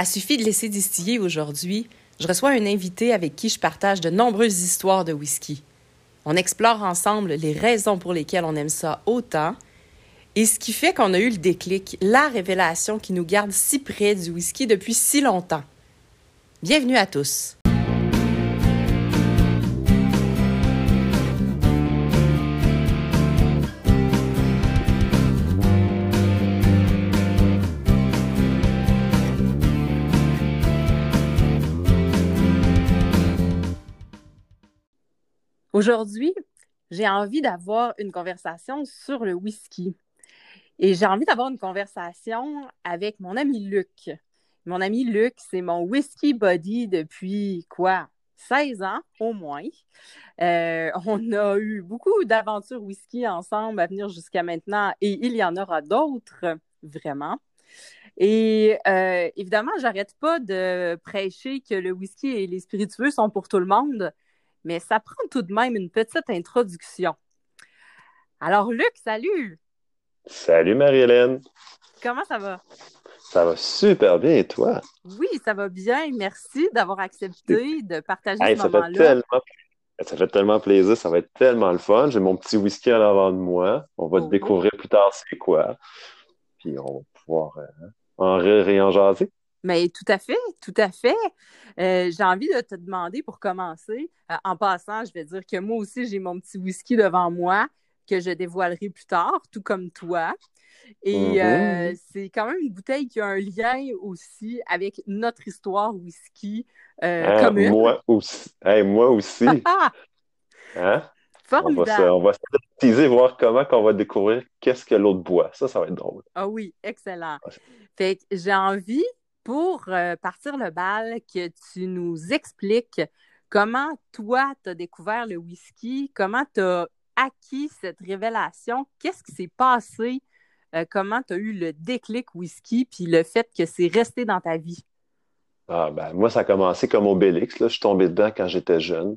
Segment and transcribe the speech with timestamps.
[0.00, 1.88] À suffit de laisser distiller aujourd'hui,
[2.20, 5.64] je reçois un invité avec qui je partage de nombreuses histoires de whisky.
[6.24, 9.56] On explore ensemble les raisons pour lesquelles on aime ça autant
[10.36, 13.80] et ce qui fait qu'on a eu le déclic, la révélation qui nous garde si
[13.80, 15.64] près du whisky depuis si longtemps.
[16.62, 17.57] Bienvenue à tous.
[35.78, 36.34] Aujourd'hui,
[36.90, 39.96] j'ai envie d'avoir une conversation sur le whisky.
[40.80, 44.10] Et j'ai envie d'avoir une conversation avec mon ami Luc.
[44.66, 48.08] Mon ami Luc, c'est mon whisky buddy depuis quoi?
[48.38, 49.68] 16 ans au moins.
[50.40, 55.44] Euh, on a eu beaucoup d'aventures whisky ensemble à venir jusqu'à maintenant et il y
[55.44, 57.38] en aura d'autres, vraiment.
[58.16, 63.46] Et euh, évidemment, j'arrête pas de prêcher que le whisky et les spiritueux sont pour
[63.46, 64.12] tout le monde
[64.68, 67.14] mais ça prend tout de même une petite introduction.
[68.38, 69.58] Alors, Luc, salut!
[70.26, 71.40] Salut Marie-Hélène!
[72.02, 72.62] Comment ça va?
[73.18, 74.82] Ça va super bien et toi?
[75.18, 76.10] Oui, ça va bien.
[76.14, 79.22] Merci d'avoir accepté de partager ce moment-là.
[80.00, 82.10] Ça fait tellement plaisir, ça va être tellement le fun.
[82.10, 83.86] J'ai mon petit whisky en avant de moi.
[83.96, 85.78] On va oh, découvrir plus tard c'est quoi.
[86.58, 87.88] Puis on va pouvoir euh,
[88.18, 89.32] en rire et en jaser.
[89.62, 91.16] Mais tout à fait, tout à fait.
[91.80, 94.10] Euh, j'ai envie de te demander pour commencer.
[94.30, 97.68] Euh, en passant, je vais dire que moi aussi, j'ai mon petit whisky devant moi
[98.08, 100.34] que je dévoilerai plus tard, tout comme toi.
[101.02, 101.92] Et mm-hmm.
[101.92, 106.66] euh, c'est quand même une bouteille qui a un lien aussi avec notre histoire whisky
[107.02, 107.70] ah, commune.
[107.70, 108.50] Moi aussi.
[108.64, 109.46] moi aussi.
[110.76, 111.02] hein?
[111.44, 112.10] Formidable.
[112.10, 112.38] On va, se,
[112.78, 115.50] teaser, voir comment on va découvrir qu'est-ce que l'autre boit.
[115.54, 116.22] Ça, ça va être drôle.
[116.34, 117.38] Ah oui, excellent.
[117.96, 119.04] Fait que j'ai envie
[119.48, 123.00] pour euh, partir le bal, que tu nous expliques
[123.48, 126.86] comment toi, tu as découvert le whisky, comment tu as
[127.16, 130.20] acquis cette révélation, qu'est-ce qui s'est passé,
[130.74, 134.42] euh, comment tu as eu le déclic whisky, puis le fait que c'est resté dans
[134.42, 134.84] ta vie?
[135.66, 137.58] Ah ben, moi, ça a commencé comme Obélix.
[137.58, 137.68] Là.
[137.68, 139.16] Je suis tombé dedans quand j'étais jeune.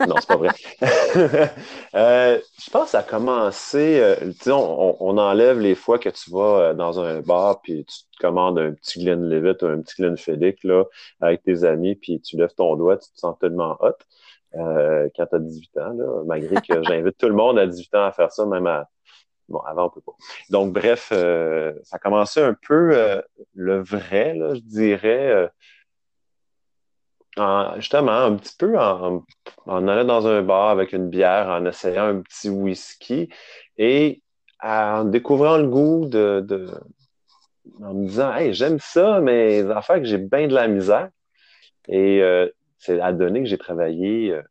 [0.00, 0.50] Non, c'est pas vrai.
[1.94, 4.16] Euh, je pense que ça a commencé, euh,
[4.48, 8.20] on, on, enlève les fois que tu vas euh, dans un bar puis tu te
[8.20, 10.82] commandes un petit Glenlivet ou un petit Glenfiddich là,
[11.20, 13.92] avec tes amis puis tu lèves ton doigt, tu te sens tellement hot
[14.52, 18.06] quand tu as 18 ans, là, malgré que j'invite tout le monde à 18 ans
[18.06, 18.88] à faire ça, même à,
[19.48, 20.14] Bon, avant, on peut pas.
[20.48, 23.22] Donc, bref, ça a commencé un peu
[23.52, 25.50] le vrai, là, je dirais,
[27.76, 29.24] justement, un petit peu en,
[29.66, 33.28] allant dans un bar avec une bière, en essayant un petit whisky
[33.76, 34.22] et
[34.62, 36.70] en découvrant le goût de,
[37.82, 41.08] en me disant Hey, j'aime ça, mais les affaires que j'ai bien de la misère.
[41.88, 44.42] Et euh, c'est à donner que j'ai travaillé euh,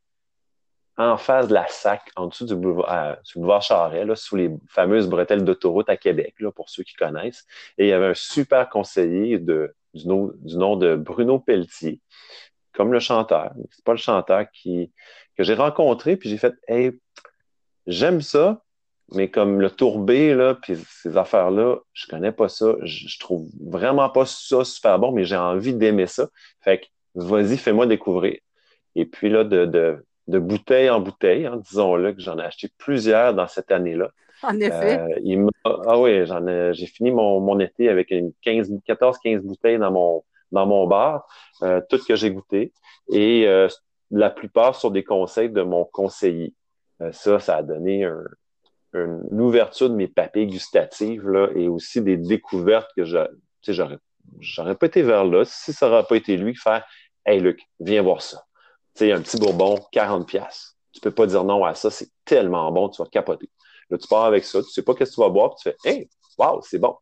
[0.97, 3.63] en face de la SAC, en dessous du boulevard, euh, boulevard
[4.15, 7.45] sous les fameuses bretelles d'autoroute à Québec, là, pour ceux qui connaissent.
[7.77, 11.99] Et il y avait un super conseiller de, du, nom, du nom de Bruno Pelletier,
[12.73, 13.53] comme le chanteur.
[13.71, 14.91] C'est pas le chanteur qui
[15.37, 16.91] que j'ai rencontré, puis j'ai fait Hey,
[17.87, 18.61] j'aime ça,
[19.11, 22.75] mais comme le tourbé, là, puis ces affaires-là, je connais pas ça.
[22.83, 26.29] Je, trouve vraiment pas ça super bon, mais j'ai envie d'aimer ça.
[26.61, 26.85] Fait que
[27.15, 28.37] vas-y, fais-moi découvrir.
[28.95, 32.69] Et puis là, de, de, de bouteille en bouteille, hein, disons-le, que j'en ai acheté
[32.77, 34.09] plusieurs dans cette année-là.
[34.41, 34.99] En effet.
[34.99, 39.79] Euh, ah oui, j'en ai, j'ai fini mon, mon été avec une 15, 14-15 bouteilles
[39.79, 40.23] dans mon,
[40.53, 41.27] dans mon bar,
[41.63, 42.71] euh, toutes que j'ai goûté,
[43.11, 43.67] et euh,
[44.11, 46.53] la plupart sont des conseils de mon conseiller.
[47.01, 48.07] Euh, ça, ça a donné
[48.93, 53.97] une ouverture de mes papilles gustatives là, et aussi des découvertes que j'aurais,
[54.39, 56.85] j'aurais pas été vers là si ça n'aurait pas été lui faire
[57.25, 58.43] Hey Luc, viens voir ça.
[58.95, 60.77] Tu sais, un petit bourbon, 40 pièces.
[60.91, 63.49] Tu peux pas dire non à ça, c'est tellement bon, tu vas capoter.
[63.89, 65.75] Là, tu pars avec ça, tu sais pas qu'est-ce que tu vas boire, puis tu
[65.81, 66.95] fais Hey, wow, c'est bon.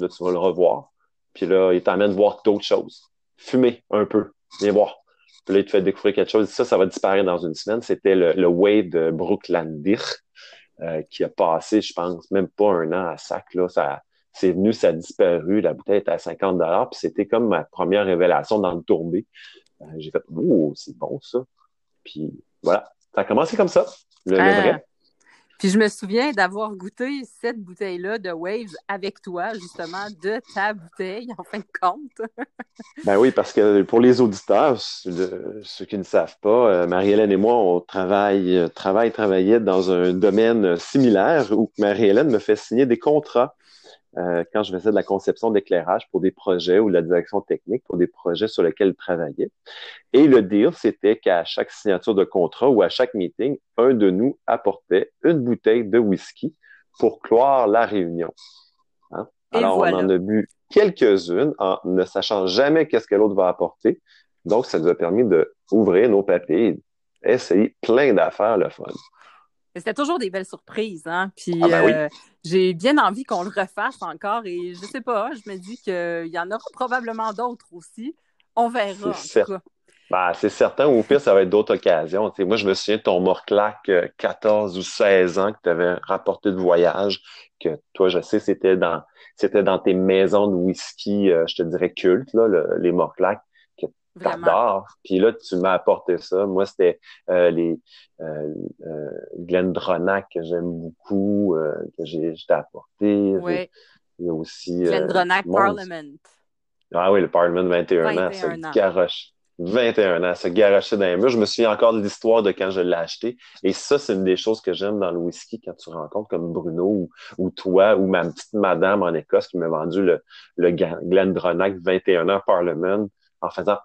[0.00, 0.93] Là, tu vas le revoir.
[1.34, 3.02] Puis là, il t'amène voir d'autres choses.
[3.36, 4.30] Fumer un peu.
[4.60, 4.96] Viens voir.
[5.44, 6.48] Puis là, il te fait découvrir quelque chose.
[6.48, 7.82] Ça, ça va disparaître dans une semaine.
[7.82, 10.02] C'était le, le Wave de Brooklandir
[10.80, 13.52] euh, qui a passé, je pense, même pas un an à sac.
[13.54, 13.68] Là.
[13.68, 14.02] Ça,
[14.32, 15.60] c'est venu, ça a disparu.
[15.60, 16.58] La bouteille était à 50
[16.90, 19.26] Puis c'était comme ma première révélation dans le tourbé.
[19.82, 21.44] Euh, j'ai fait, oh, c'est bon ça.
[22.04, 22.32] Puis
[22.62, 22.90] voilà.
[23.14, 23.86] Ça a commencé comme ça,
[24.26, 24.84] le vrai.
[25.64, 30.74] Puis je me souviens d'avoir goûté cette bouteille-là de Waves avec toi, justement, de ta
[30.74, 32.28] bouteille, en fin de compte.
[33.06, 37.38] ben oui, parce que pour les auditeurs, ceux qui ne savent pas, euh, Marie-Hélène et
[37.38, 42.84] moi, on travaille, euh, travaille, travaillait dans un domaine similaire où Marie-Hélène me fait signer
[42.84, 43.54] des contrats
[44.16, 47.40] euh, quand je faisais de la conception d'éclairage pour des projets ou de la direction
[47.40, 49.50] technique pour des projets sur lesquels il travaillait.
[50.12, 54.10] Et le deal, c'était qu'à chaque signature de contrat ou à chaque meeting, un de
[54.10, 56.54] nous apportait une bouteille de whisky
[56.98, 58.32] pour clore la réunion.
[59.10, 59.26] Hein?
[59.52, 64.00] Alors, on en a bu quelques-unes en ne sachant jamais qu'est-ce que l'autre va apporter.
[64.44, 66.78] Donc, ça nous a permis d'ouvrir nos papiers
[67.24, 68.84] et essayer plein d'affaires, le fun.
[69.76, 71.32] C'était toujours des belles surprises, hein?
[71.36, 72.08] Puis ah ben euh,
[72.44, 76.32] j'ai bien envie qu'on le refasse encore et je sais pas, je me dis qu'il
[76.32, 78.14] y en aura probablement d'autres aussi.
[78.54, 79.12] On verra.
[79.14, 79.62] C'est certain.
[80.10, 82.30] Ben, c'est certain, ou au pire, ça va être d'autres occasions.
[82.40, 85.94] moi, je me souviens de ton morclac 14 euh, ou 16 ans que tu avais
[86.02, 87.22] rapporté de voyage,
[87.58, 89.02] que toi, je sais, c'était dans
[89.36, 92.46] c'était dans tes maisons de whisky, euh, je te dirais culte, là,
[92.78, 93.42] les morclacs
[94.20, 94.86] t'adores.
[95.04, 96.46] Puis là, tu m'as apporté ça.
[96.46, 97.00] Moi, c'était
[97.30, 97.78] euh, les
[98.20, 98.54] euh,
[98.86, 103.36] euh, Glendronach que j'aime beaucoup, euh, que j'ai apporté.
[103.40, 103.68] Oui.
[104.18, 104.82] Il y a aussi...
[104.82, 106.16] Glendronach Parliament.
[106.94, 108.32] Ah oui, le Parliament 21, ans.
[108.32, 109.34] Ça garoche.
[109.58, 111.28] 21 ans, se garocher dans les murs.
[111.28, 113.36] Je me souviens encore de l'histoire de quand je l'ai acheté.
[113.62, 116.52] Et ça, c'est une des choses que j'aime dans le whisky quand tu rencontres comme
[116.52, 120.24] Bruno ou, ou toi ou ma petite madame en Écosse qui m'a vendu le,
[120.56, 123.08] le Glendronach 21 ans Parliament
[123.40, 123.78] en faisant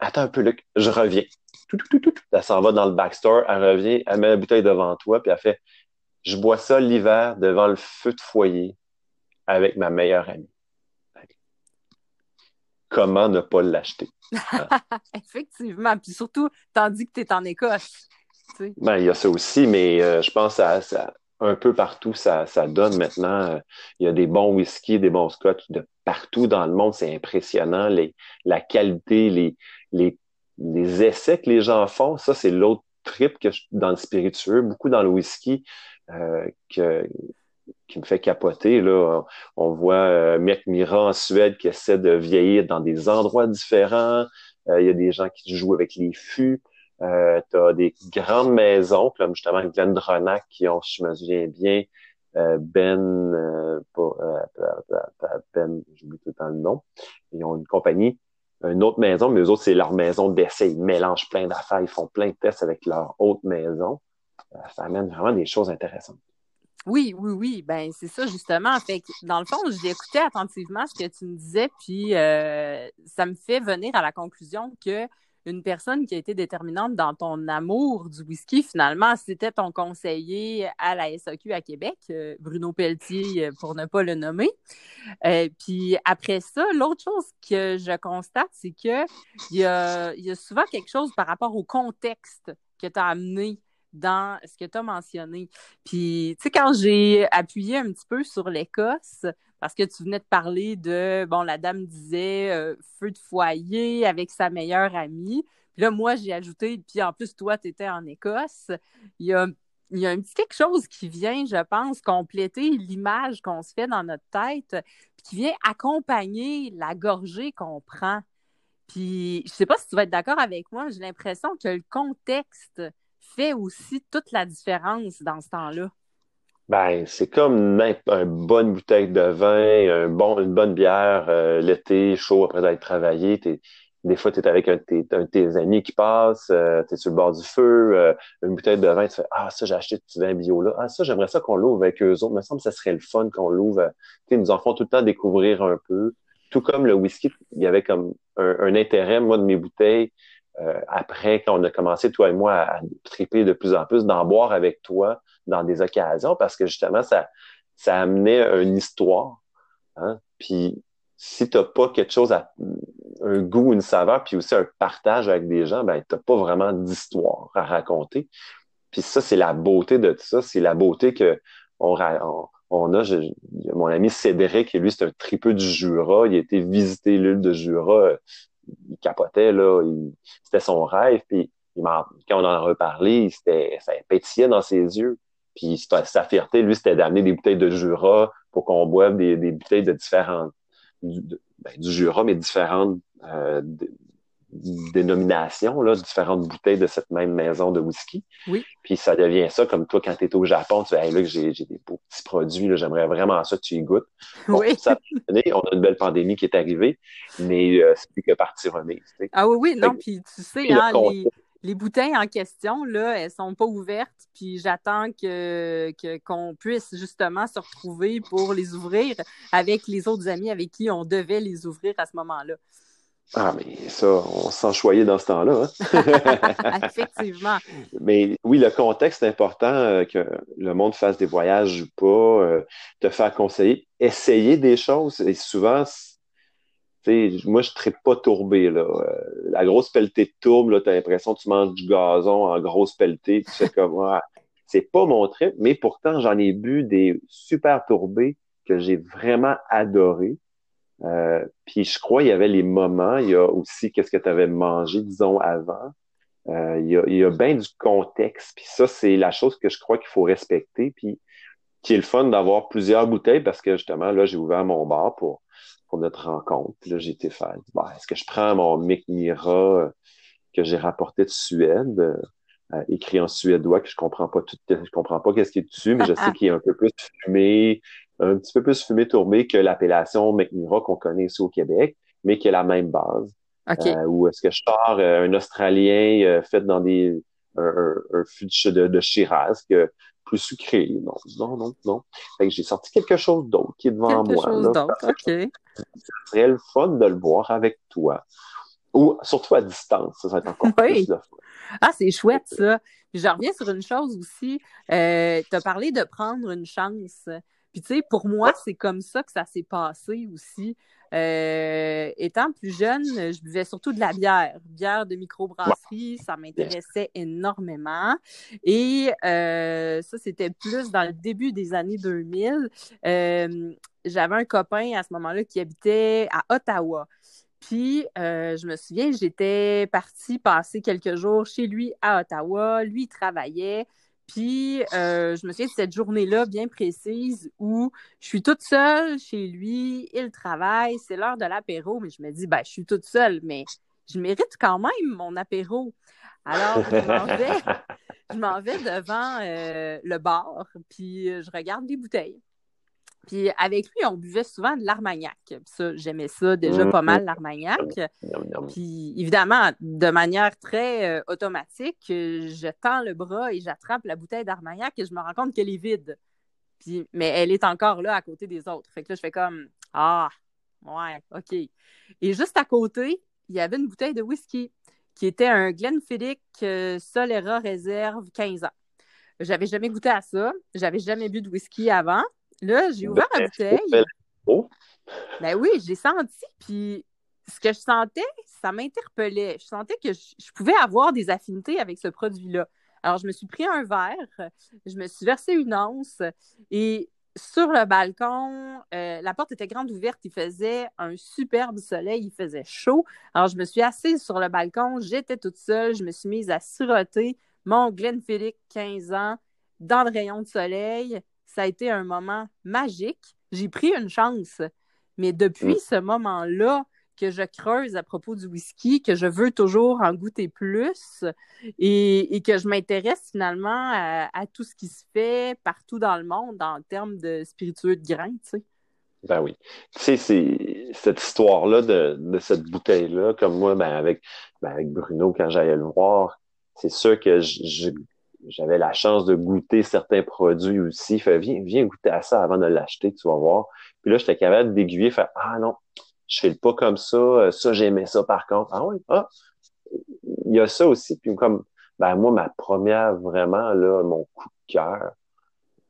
[0.00, 1.22] Attends un peu, Luc, je reviens.
[1.68, 4.62] Tout, tout, tout, elle s'en va dans le backstore, elle revient, elle met la bouteille
[4.62, 5.60] devant toi, puis elle fait
[6.24, 8.76] Je bois ça l'hiver devant le feu de foyer
[9.46, 10.50] avec ma meilleure amie.
[12.88, 14.08] Comment ne pas l'acheter?
[15.14, 15.96] Effectivement.
[15.96, 18.08] Puis surtout, tandis que tu es en Écosse.
[18.78, 22.14] Ben, il y a ça aussi, mais euh, je pense à ça un peu partout,
[22.14, 23.52] ça, ça donne maintenant.
[23.52, 23.58] Euh,
[23.98, 26.94] il y a des bons whisky, des bons scotch de partout dans le monde.
[26.94, 27.88] C'est impressionnant.
[27.88, 28.14] Les,
[28.44, 29.56] la qualité, les,
[29.92, 30.18] les,
[30.58, 34.62] les essais que les gens font, ça, c'est l'autre trip que je, dans le spiritueux,
[34.62, 35.64] beaucoup dans le whisky
[36.10, 37.08] euh, que,
[37.88, 38.80] qui me fait capoter.
[38.80, 39.22] Là.
[39.56, 44.26] On voit euh, Mec Mira en Suède qui essaie de vieillir dans des endroits différents.
[44.68, 46.62] Euh, il y a des gens qui jouent avec les fûts.
[47.02, 51.46] Euh, tu as des grandes maisons, comme justement Glendronach, qui ont, si je me souviens
[51.48, 51.82] bien,
[52.36, 53.00] euh, Ben,
[53.34, 56.82] euh, euh Ben, j'oublie tout le temps le nom.
[57.32, 58.18] Ils ont une compagnie,
[58.64, 60.70] une autre maison, mais eux autres, c'est leur maison d'essai.
[60.72, 64.00] Ils mélangent plein d'affaires, ils font plein de tests avec leur autre maison.
[64.74, 66.18] Ça amène vraiment des choses intéressantes.
[66.86, 67.62] Oui, oui, oui.
[67.62, 68.78] Ben, c'est ça, justement.
[68.80, 72.10] Fait dans le fond, j'ai écouté attentivement ce que tu me disais, puis
[73.06, 75.06] ça me fait venir à la conclusion que
[75.46, 80.68] une personne qui a été déterminante dans ton amour du whisky, finalement, c'était ton conseiller
[80.78, 84.50] à la SAQ à Québec, euh, Bruno Pelletier, euh, pour ne pas le nommer.
[85.24, 89.04] Euh, puis après ça, l'autre chose que je constate, c'est qu'il
[89.50, 93.60] y y a souvent quelque chose par rapport au contexte que tu as amené
[93.92, 95.48] dans ce que tu as mentionné.
[95.84, 99.26] Puis, tu sais, quand j'ai appuyé un petit peu sur l'Écosse,
[99.60, 104.06] parce que tu venais de parler de, bon, la dame disait euh, feu de foyer
[104.06, 105.44] avec sa meilleure amie.
[105.74, 108.70] Puis là, moi, j'ai ajouté, puis en plus, toi, tu étais en Écosse.
[109.18, 113.74] Il y a, un petit quelque chose qui vient, je pense, compléter l'image qu'on se
[113.74, 114.84] fait dans notre tête,
[115.16, 118.20] puis qui vient accompagner la gorgée qu'on prend.
[118.88, 121.84] Puis, je sais pas si tu vas être d'accord avec moi, j'ai l'impression que le
[121.90, 122.82] contexte
[123.20, 125.90] fait aussi toute la différence dans ce temps-là.
[126.70, 132.14] Ben, c'est comme une, bonne bouteille de vin, un bon, une bonne bière euh, l'été,
[132.14, 133.40] chaud après d'être travaillé.
[134.04, 137.10] des fois, tu es avec un, de tes amis qui passe, euh, tu es sur
[137.10, 139.96] le bord du feu, euh, une bouteille de vin, tu fais Ah, ça, j'ai acheté
[139.96, 140.76] du vin bio là.
[140.78, 142.30] Ah, ça, j'aimerais ça qu'on l'ouvre avec eux autres.
[142.30, 143.90] Il me semble que ça serait le fun qu'on l'ouvre.
[144.30, 146.12] Ils nous en font tout le temps découvrir un peu.
[146.52, 150.12] Tout comme le whisky, il y avait comme un, intérêt, moi, de mes bouteilles.
[150.86, 154.04] après, quand on a commencé, toi et moi, à, à triper de plus en plus,
[154.06, 157.28] d'en boire avec toi, dans des occasions parce que justement, ça,
[157.76, 159.42] ça amenait une histoire.
[159.96, 160.18] Hein?
[160.38, 160.82] Puis
[161.16, 162.50] si tu n'as pas quelque chose à
[163.22, 166.36] un goût, une saveur, puis aussi un partage avec des gens, ben, tu n'as pas
[166.36, 168.28] vraiment d'histoire à raconter.
[168.90, 170.40] Puis ça, c'est la beauté de tout ça.
[170.40, 171.40] C'est la beauté que
[171.78, 171.96] on,
[172.70, 173.02] on, a.
[173.74, 176.26] mon ami Cédric, lui, c'est un tripeux du Jura.
[176.26, 178.12] Il a été visiter l'île de Jura.
[178.88, 179.82] Il capotait, là.
[180.42, 181.20] C'était son rêve.
[181.28, 185.18] Puis quand on en a reparlé, ça pétillait dans ses yeux.
[185.54, 189.52] Puis sa fierté, lui, c'était d'amener des bouteilles de Jura pour qu'on boive des, des,
[189.52, 190.52] bouteilles de différentes,
[191.02, 191.20] du,
[191.58, 193.62] ben, du Jura, mais différentes euh,
[194.52, 198.24] dénominations, là, différentes bouteilles de cette même maison de whisky.
[198.48, 198.64] Oui.
[198.82, 201.22] Puis ça devient ça, comme toi, quand tu es au Japon, tu dis, hey, là,
[201.22, 204.08] j'ai, j'ai des beaux petits produits, là, j'aimerais vraiment ça que tu y goûtes.
[204.48, 204.76] oui.
[204.76, 206.98] Ça on a une belle pandémie qui est arrivée,
[207.38, 209.04] mais euh, c'est plus que partie remise.
[209.32, 211.26] Ah oui, oui, non, puis tu sais, hein, les,
[211.62, 215.92] les bouteilles en question, là, elles sont pas ouvertes, puis j'attends que,
[216.24, 219.16] qu'on puisse justement se retrouver pour les ouvrir
[219.52, 222.54] avec les autres amis avec qui on devait les ouvrir à ce moment-là.
[223.34, 225.68] Ah, mais ça, on s'en choyait dans ce temps-là.
[225.92, 226.80] Hein?
[226.84, 227.58] Effectivement.
[228.00, 230.26] Mais oui, le contexte est important, euh, que
[230.56, 232.62] le monde fasse des voyages ou pas, euh,
[232.98, 235.20] te faire conseiller, essayer des choses.
[235.20, 235.84] Et souvent,
[237.06, 238.70] moi, je ne pas tourbé.
[238.70, 238.82] Là.
[238.82, 242.94] Euh, la grosse pelletée tourbe, tu as l'impression que tu manges du gazon en grosse
[242.94, 243.42] pelletée.
[243.44, 244.20] Tu sais comme,
[244.66, 249.56] c'est pas mon trip, mais pourtant, j'en ai bu des super tourbés que j'ai vraiment
[249.68, 250.36] adoré.
[251.02, 254.22] Euh, puis je crois qu'il y avait les moments, il y a aussi qu'est-ce que
[254.22, 255.92] tu avais mangé, disons, avant.
[256.48, 258.52] Euh, il, y a, il y a bien du contexte.
[258.54, 260.92] Puis ça, c'est la chose que je crois qu'il faut respecter.
[260.94, 261.18] Puis
[261.82, 265.14] qui est le fun d'avoir plusieurs bouteilles parce que justement, là, j'ai ouvert mon bar
[265.16, 265.42] pour,
[265.90, 266.74] pour notre rencontre.
[266.80, 267.54] Puis là, j'ai été faire,
[267.96, 269.88] est-ce que je prends mon Mira euh,
[270.54, 272.16] que j'ai rapporté de Suède,
[272.88, 275.96] écrit en suédois, que je comprends pas tout, je comprends pas qu'est-ce qui est dessus,
[275.96, 276.90] mais je sais qu'il est un peu plus
[277.22, 277.82] fumé,
[278.20, 282.38] un petit peu plus fumé tourné que l'appellation McMira qu'on connaît ici au Québec, mais
[282.38, 283.34] qui a la même base.
[283.68, 287.22] Euh, ou est-ce que je sors euh, un Australien euh, fait dans des
[287.56, 289.90] un, un, fût de, de Shiraz que
[290.24, 290.88] plus sucré.
[291.02, 292.02] Non, non, non, non.
[292.38, 294.44] Fait que j'ai sorti quelque chose d'autre qui est devant quelque moi.
[294.44, 295.50] Chose d'autre, OK.
[295.76, 295.84] Ça
[296.26, 298.24] serait le fun de le boire avec toi.
[298.92, 301.20] Ou surtout à distance, ça, va être encore plus fun.
[301.80, 302.80] Ah, c'est chouette, ça.
[303.14, 304.60] je reviens sur une chose aussi.
[304.90, 307.28] Euh, tu as parlé de prendre une chance.
[307.72, 310.76] Puis, tu sais, pour moi, c'est comme ça que ça s'est passé aussi.
[311.12, 317.10] Euh, étant plus jeune, je buvais surtout de la bière, bière de microbrasserie, ça m'intéressait
[317.14, 318.16] énormément.
[318.62, 322.68] Et euh, ça, c'était plus dans le début des années 2000.
[323.06, 323.72] Euh,
[324.04, 327.06] j'avais un copain à ce moment-là qui habitait à Ottawa.
[327.58, 332.84] Puis, je me souviens, j'étais partie passer quelques jours chez lui à Ottawa.
[332.84, 333.86] Lui, il travaillait.
[334.32, 339.18] Puis, euh, je me souviens de cette journée-là bien précise où je suis toute seule
[339.18, 342.84] chez lui, il travaille, c'est l'heure de l'apéro, mais je me dis, ben, je suis
[342.84, 343.64] toute seule, mais
[344.12, 345.92] je mérite quand même mon apéro.
[346.44, 347.58] Alors, je m'en vais,
[348.32, 352.40] je m'en vais devant euh, le bar, puis je regarde les bouteilles.
[353.26, 355.36] Puis avec lui, on buvait souvent de l'armagnac.
[355.66, 358.00] Ça, j'aimais ça déjà pas mal, l'armagnac.
[358.68, 364.44] Puis évidemment, de manière très euh, automatique, je tends le bras et j'attrape la bouteille
[364.44, 366.18] d'armagnac et je me rends compte qu'elle est vide.
[366.78, 368.90] Puis, mais elle est encore là à côté des autres.
[368.90, 370.30] Fait que là, je fais comme Ah,
[370.82, 371.52] ouais, OK.
[371.52, 374.72] Et juste à côté, il y avait une bouteille de whisky
[375.14, 378.70] qui était un Glenfiddich euh, Solera Réserve 15 ans.
[379.38, 380.52] J'avais jamais goûté à ça.
[380.74, 382.22] J'avais jamais bu de whisky avant.
[382.62, 384.04] Là, j'ai ouvert la bouteille.
[385.40, 387.04] Ben oui, j'ai senti, puis
[387.48, 389.56] ce que je sentais, ça m'interpellait.
[389.60, 392.68] Je sentais que je, pouvais avoir des affinités avec ce produit-là.
[393.02, 394.50] Alors, je me suis pris un verre,
[394.86, 396.22] je me suis versé une once
[396.70, 402.24] et sur le balcon, euh, la porte était grande ouverte, il faisait un superbe soleil,
[402.24, 403.04] il faisait chaud.
[403.34, 406.50] Alors, je me suis assise sur le balcon, j'étais toute seule, je me suis mise
[406.50, 409.36] à siroter mon Glenfiddich 15 ans
[409.78, 411.20] dans le rayon de soleil
[411.54, 413.36] ça a été un moment magique.
[413.52, 414.62] J'ai pris une chance.
[415.18, 415.78] Mais depuis mm.
[415.78, 416.84] ce moment-là,
[417.20, 421.22] que je creuse à propos du whisky, que je veux toujours en goûter plus
[421.78, 426.62] et, que je m'intéresse finalement à, tout ce qui se fait partout dans le monde
[426.62, 428.64] en termes de spiritueux de grain, tu sais.
[429.28, 429.54] Ben oui.
[429.94, 434.22] Tu sais, c'est cette histoire-là de, cette bouteille-là, comme moi, ben avec,
[434.62, 436.40] ben avec Bruno, quand j'allais le voir,
[436.74, 437.90] c'est sûr que je,
[438.48, 441.18] j'avais la chance de goûter certains produits aussi.
[441.18, 443.66] Fait, viens, viens goûter à ça avant de l'acheter, tu vas voir.
[444.02, 445.74] Puis là, j'étais capable d'aiguiller, faire Ah non,
[446.26, 448.70] je fais pas comme ça, euh, ça, j'aimais ça par contre.
[448.72, 449.28] Ah oui, ah,
[450.46, 451.18] il y a ça aussi.
[451.18, 451.64] Puis comme
[451.98, 455.12] ben moi, ma première vraiment, là, mon coup de cœur,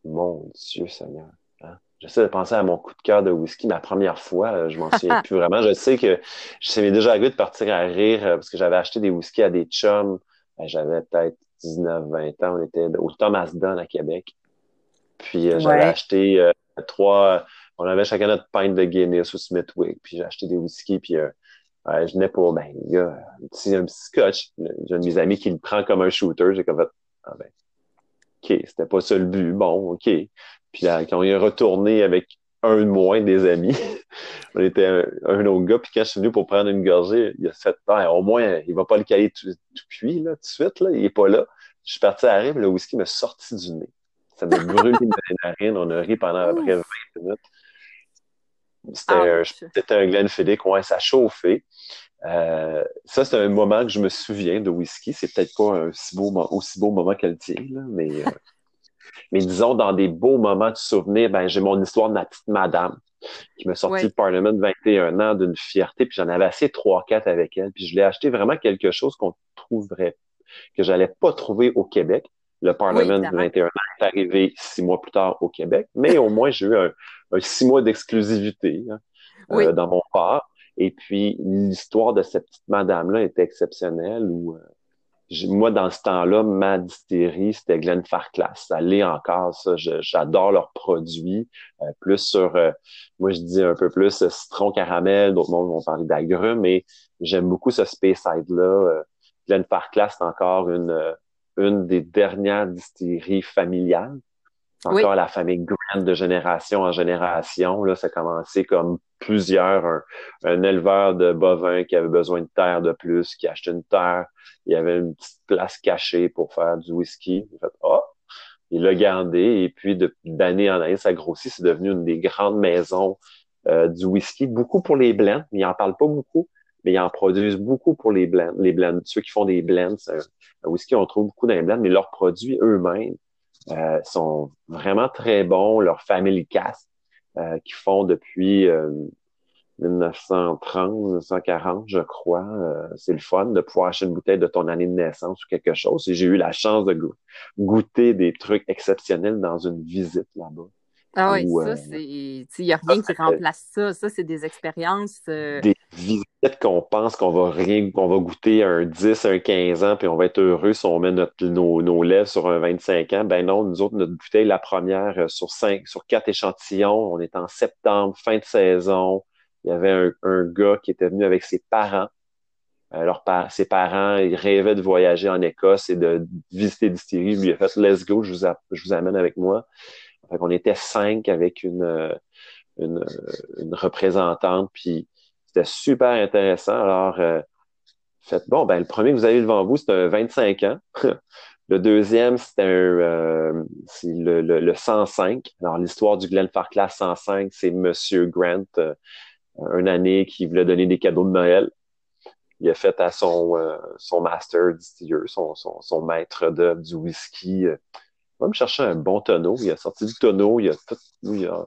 [0.04, 1.28] mon Dieu Seigneur.
[1.62, 1.78] Hein?
[2.00, 3.69] J'essaie de penser à mon coup de cœur de whisky.
[3.69, 5.62] Ma première fois, je m'en souviens plus vraiment.
[5.62, 6.21] Je sais que
[6.61, 9.42] je savais déjà à de partir à rire euh, parce que j'avais acheté des whisky
[9.42, 10.19] à des chums.
[10.59, 14.35] Ben, j'avais peut-être 19, 20 ans, on était au Thomas Dunn à Québec.
[15.19, 16.52] Puis euh, j'avais acheté euh,
[16.87, 17.47] trois,
[17.79, 21.17] on avait chacun notre pint de Guinness au Smithwick, puis j'ai acheté des whisky, puis
[21.17, 21.29] euh,
[21.87, 24.50] je venais pour, ben, il y a un petit, un petit scotch.
[24.59, 26.55] J'ai un de mes amis qui le prend comme un shooter.
[26.55, 26.87] J'ai comme
[27.25, 27.49] ah ben,
[28.43, 29.52] OK, c'était pas ça le but.
[29.52, 30.05] Bon, OK.
[30.05, 33.76] Puis là, quand on est retourné avec un de moins des amis.
[34.54, 37.49] on était un, autre gars, puis quand je suis venu pour prendre une gorgée, il
[37.49, 39.49] a fait ben, au moins, il va pas le caler tout,
[39.88, 41.47] cuit, là, tout de suite, là, il est pas là.
[41.85, 43.88] Je suis parti à rire, le whisky m'a sorti du nez.
[44.37, 46.83] Ça m'a brûlé les narines, on a ri pendant à peu près 20
[47.16, 47.40] minutes.
[48.95, 51.64] C'était un Glenfiddich, ouais, ça chauffait.
[52.25, 55.12] Euh, ça, c'est un moment que je me souviens de whisky.
[55.12, 57.54] C'est peut-être pas un si beau, aussi beau moment qu'elle tient,
[57.88, 58.30] mais, euh,
[59.33, 62.49] mais disons, dans des beaux moments de souvenir, ben, j'ai mon histoire de ma petite
[62.49, 62.99] madame
[63.57, 67.57] qui m'a sorti Parlement de 21 ans d'une fierté, puis j'en avais assez 3-4 avec
[67.57, 70.17] elle, puis je l'ai acheté vraiment quelque chose qu'on trouverait,
[70.77, 72.27] que j'allais pas trouver au Québec.
[72.62, 76.29] Le Parlement de 21 ans est arrivé six mois plus tard au Québec, mais au
[76.29, 76.93] moins j'ai eu un,
[77.39, 78.99] six mois d'exclusivité hein,
[79.53, 80.47] euh, dans mon bar.
[80.77, 84.61] Et puis, l'histoire de cette petite madame-là était exceptionnelle où, euh,
[85.49, 88.53] moi, dans ce temps-là, ma distillerie, c'était Glenfarclas.
[88.55, 89.75] Ça l'est encore, ça.
[89.77, 91.49] J'adore leurs produits.
[91.83, 92.73] Euh, plus sur, euh,
[93.19, 95.35] moi, je dis un peu plus citron caramel.
[95.35, 96.85] D'autres mondes vont parler d'agrumes, mais
[97.21, 99.03] j'aime beaucoup ce Speyside-là.
[99.49, 101.15] Glenfarclas, c'est encore une,
[101.57, 104.19] une des dernières distilleries familiales.
[104.85, 107.85] Encore la famille Grant de génération en génération.
[107.85, 110.03] Là, ça a commencé comme plusieurs,
[110.45, 114.27] un, éleveur de bovins qui avait besoin de terre de plus, qui achetait une terre,
[114.67, 117.47] il y avait une petite place cachée pour faire du whisky.
[117.51, 118.01] Il a fait, oh!
[118.71, 121.53] il l'a gardé et puis d'année en année, ça grossit.
[121.53, 123.19] C'est devenu une des grandes maisons
[123.69, 126.49] euh, du whisky, beaucoup pour les blends, mais ils en parlent pas beaucoup,
[126.85, 128.53] mais ils en produisent beaucoup pour les blends.
[128.59, 130.19] Les blends, ceux qui font des blends, un,
[130.65, 133.17] un whisky, on trouve beaucoup dans les blends, mais leurs produits eux-mêmes
[133.71, 135.81] euh, sont vraiment très bons.
[135.81, 136.88] Leur family cast,
[137.38, 138.69] euh, qui font depuis
[139.79, 142.47] 1930, euh, 1940, je crois.
[142.47, 145.49] Euh, c'est le fun de pouvoir acheter une bouteille de ton année de naissance ou
[145.49, 146.09] quelque chose.
[146.09, 146.99] Et j'ai eu la chance de
[147.59, 150.69] goûter des trucs exceptionnels dans une visite là-bas.
[151.17, 152.05] Ah oui, ça, c'est.
[152.05, 153.93] Il n'y a rien qui remplace ça.
[153.93, 155.23] Ça, c'est des expériences.
[155.26, 156.30] Des visites
[156.61, 160.16] qu'on pense qu'on va rien, qu'on va goûter un 10, un 15 ans, puis on
[160.16, 163.24] va être heureux si on met notre, nos, nos lèvres sur un 25 ans.
[163.24, 167.37] Ben non, nous autres, notre bouteille, la première sur cinq, sur quatre échantillons, on est
[167.37, 169.22] en septembre, fin de saison.
[169.64, 172.09] Il y avait un, un gars qui était venu avec ses parents.
[172.90, 177.35] Alors, ses parents, ils rêvaient de voyager en Écosse et de visiter distillerie.
[177.35, 179.66] Il lui a fait Let's go, je vous, je vous amène avec moi.
[180.29, 182.18] Fait qu'on était cinq avec une,
[182.79, 183.05] une,
[183.59, 185.07] une représentante, puis
[185.53, 186.81] c'était super intéressant.
[186.81, 187.43] Alors, euh,
[188.21, 190.79] faites bon, ben le premier que vous avez devant vous, c'est un 25 ans.
[191.69, 193.65] le deuxième, c'était un euh,
[194.05, 195.51] le, le, le, 105.
[195.61, 198.95] Alors, l'histoire du Glenfarclas 105, c'est Monsieur Grant, euh,
[199.77, 201.71] une année qui voulait donner des cadeaux de Noël.
[202.61, 203.57] Il a fait à son,
[203.97, 207.65] son master distilleur, son, son, son maître de, du whisky,
[208.39, 209.57] va me chercher un bon tonneau.
[209.63, 211.67] Il a sorti du tonneau, il a tout, il a,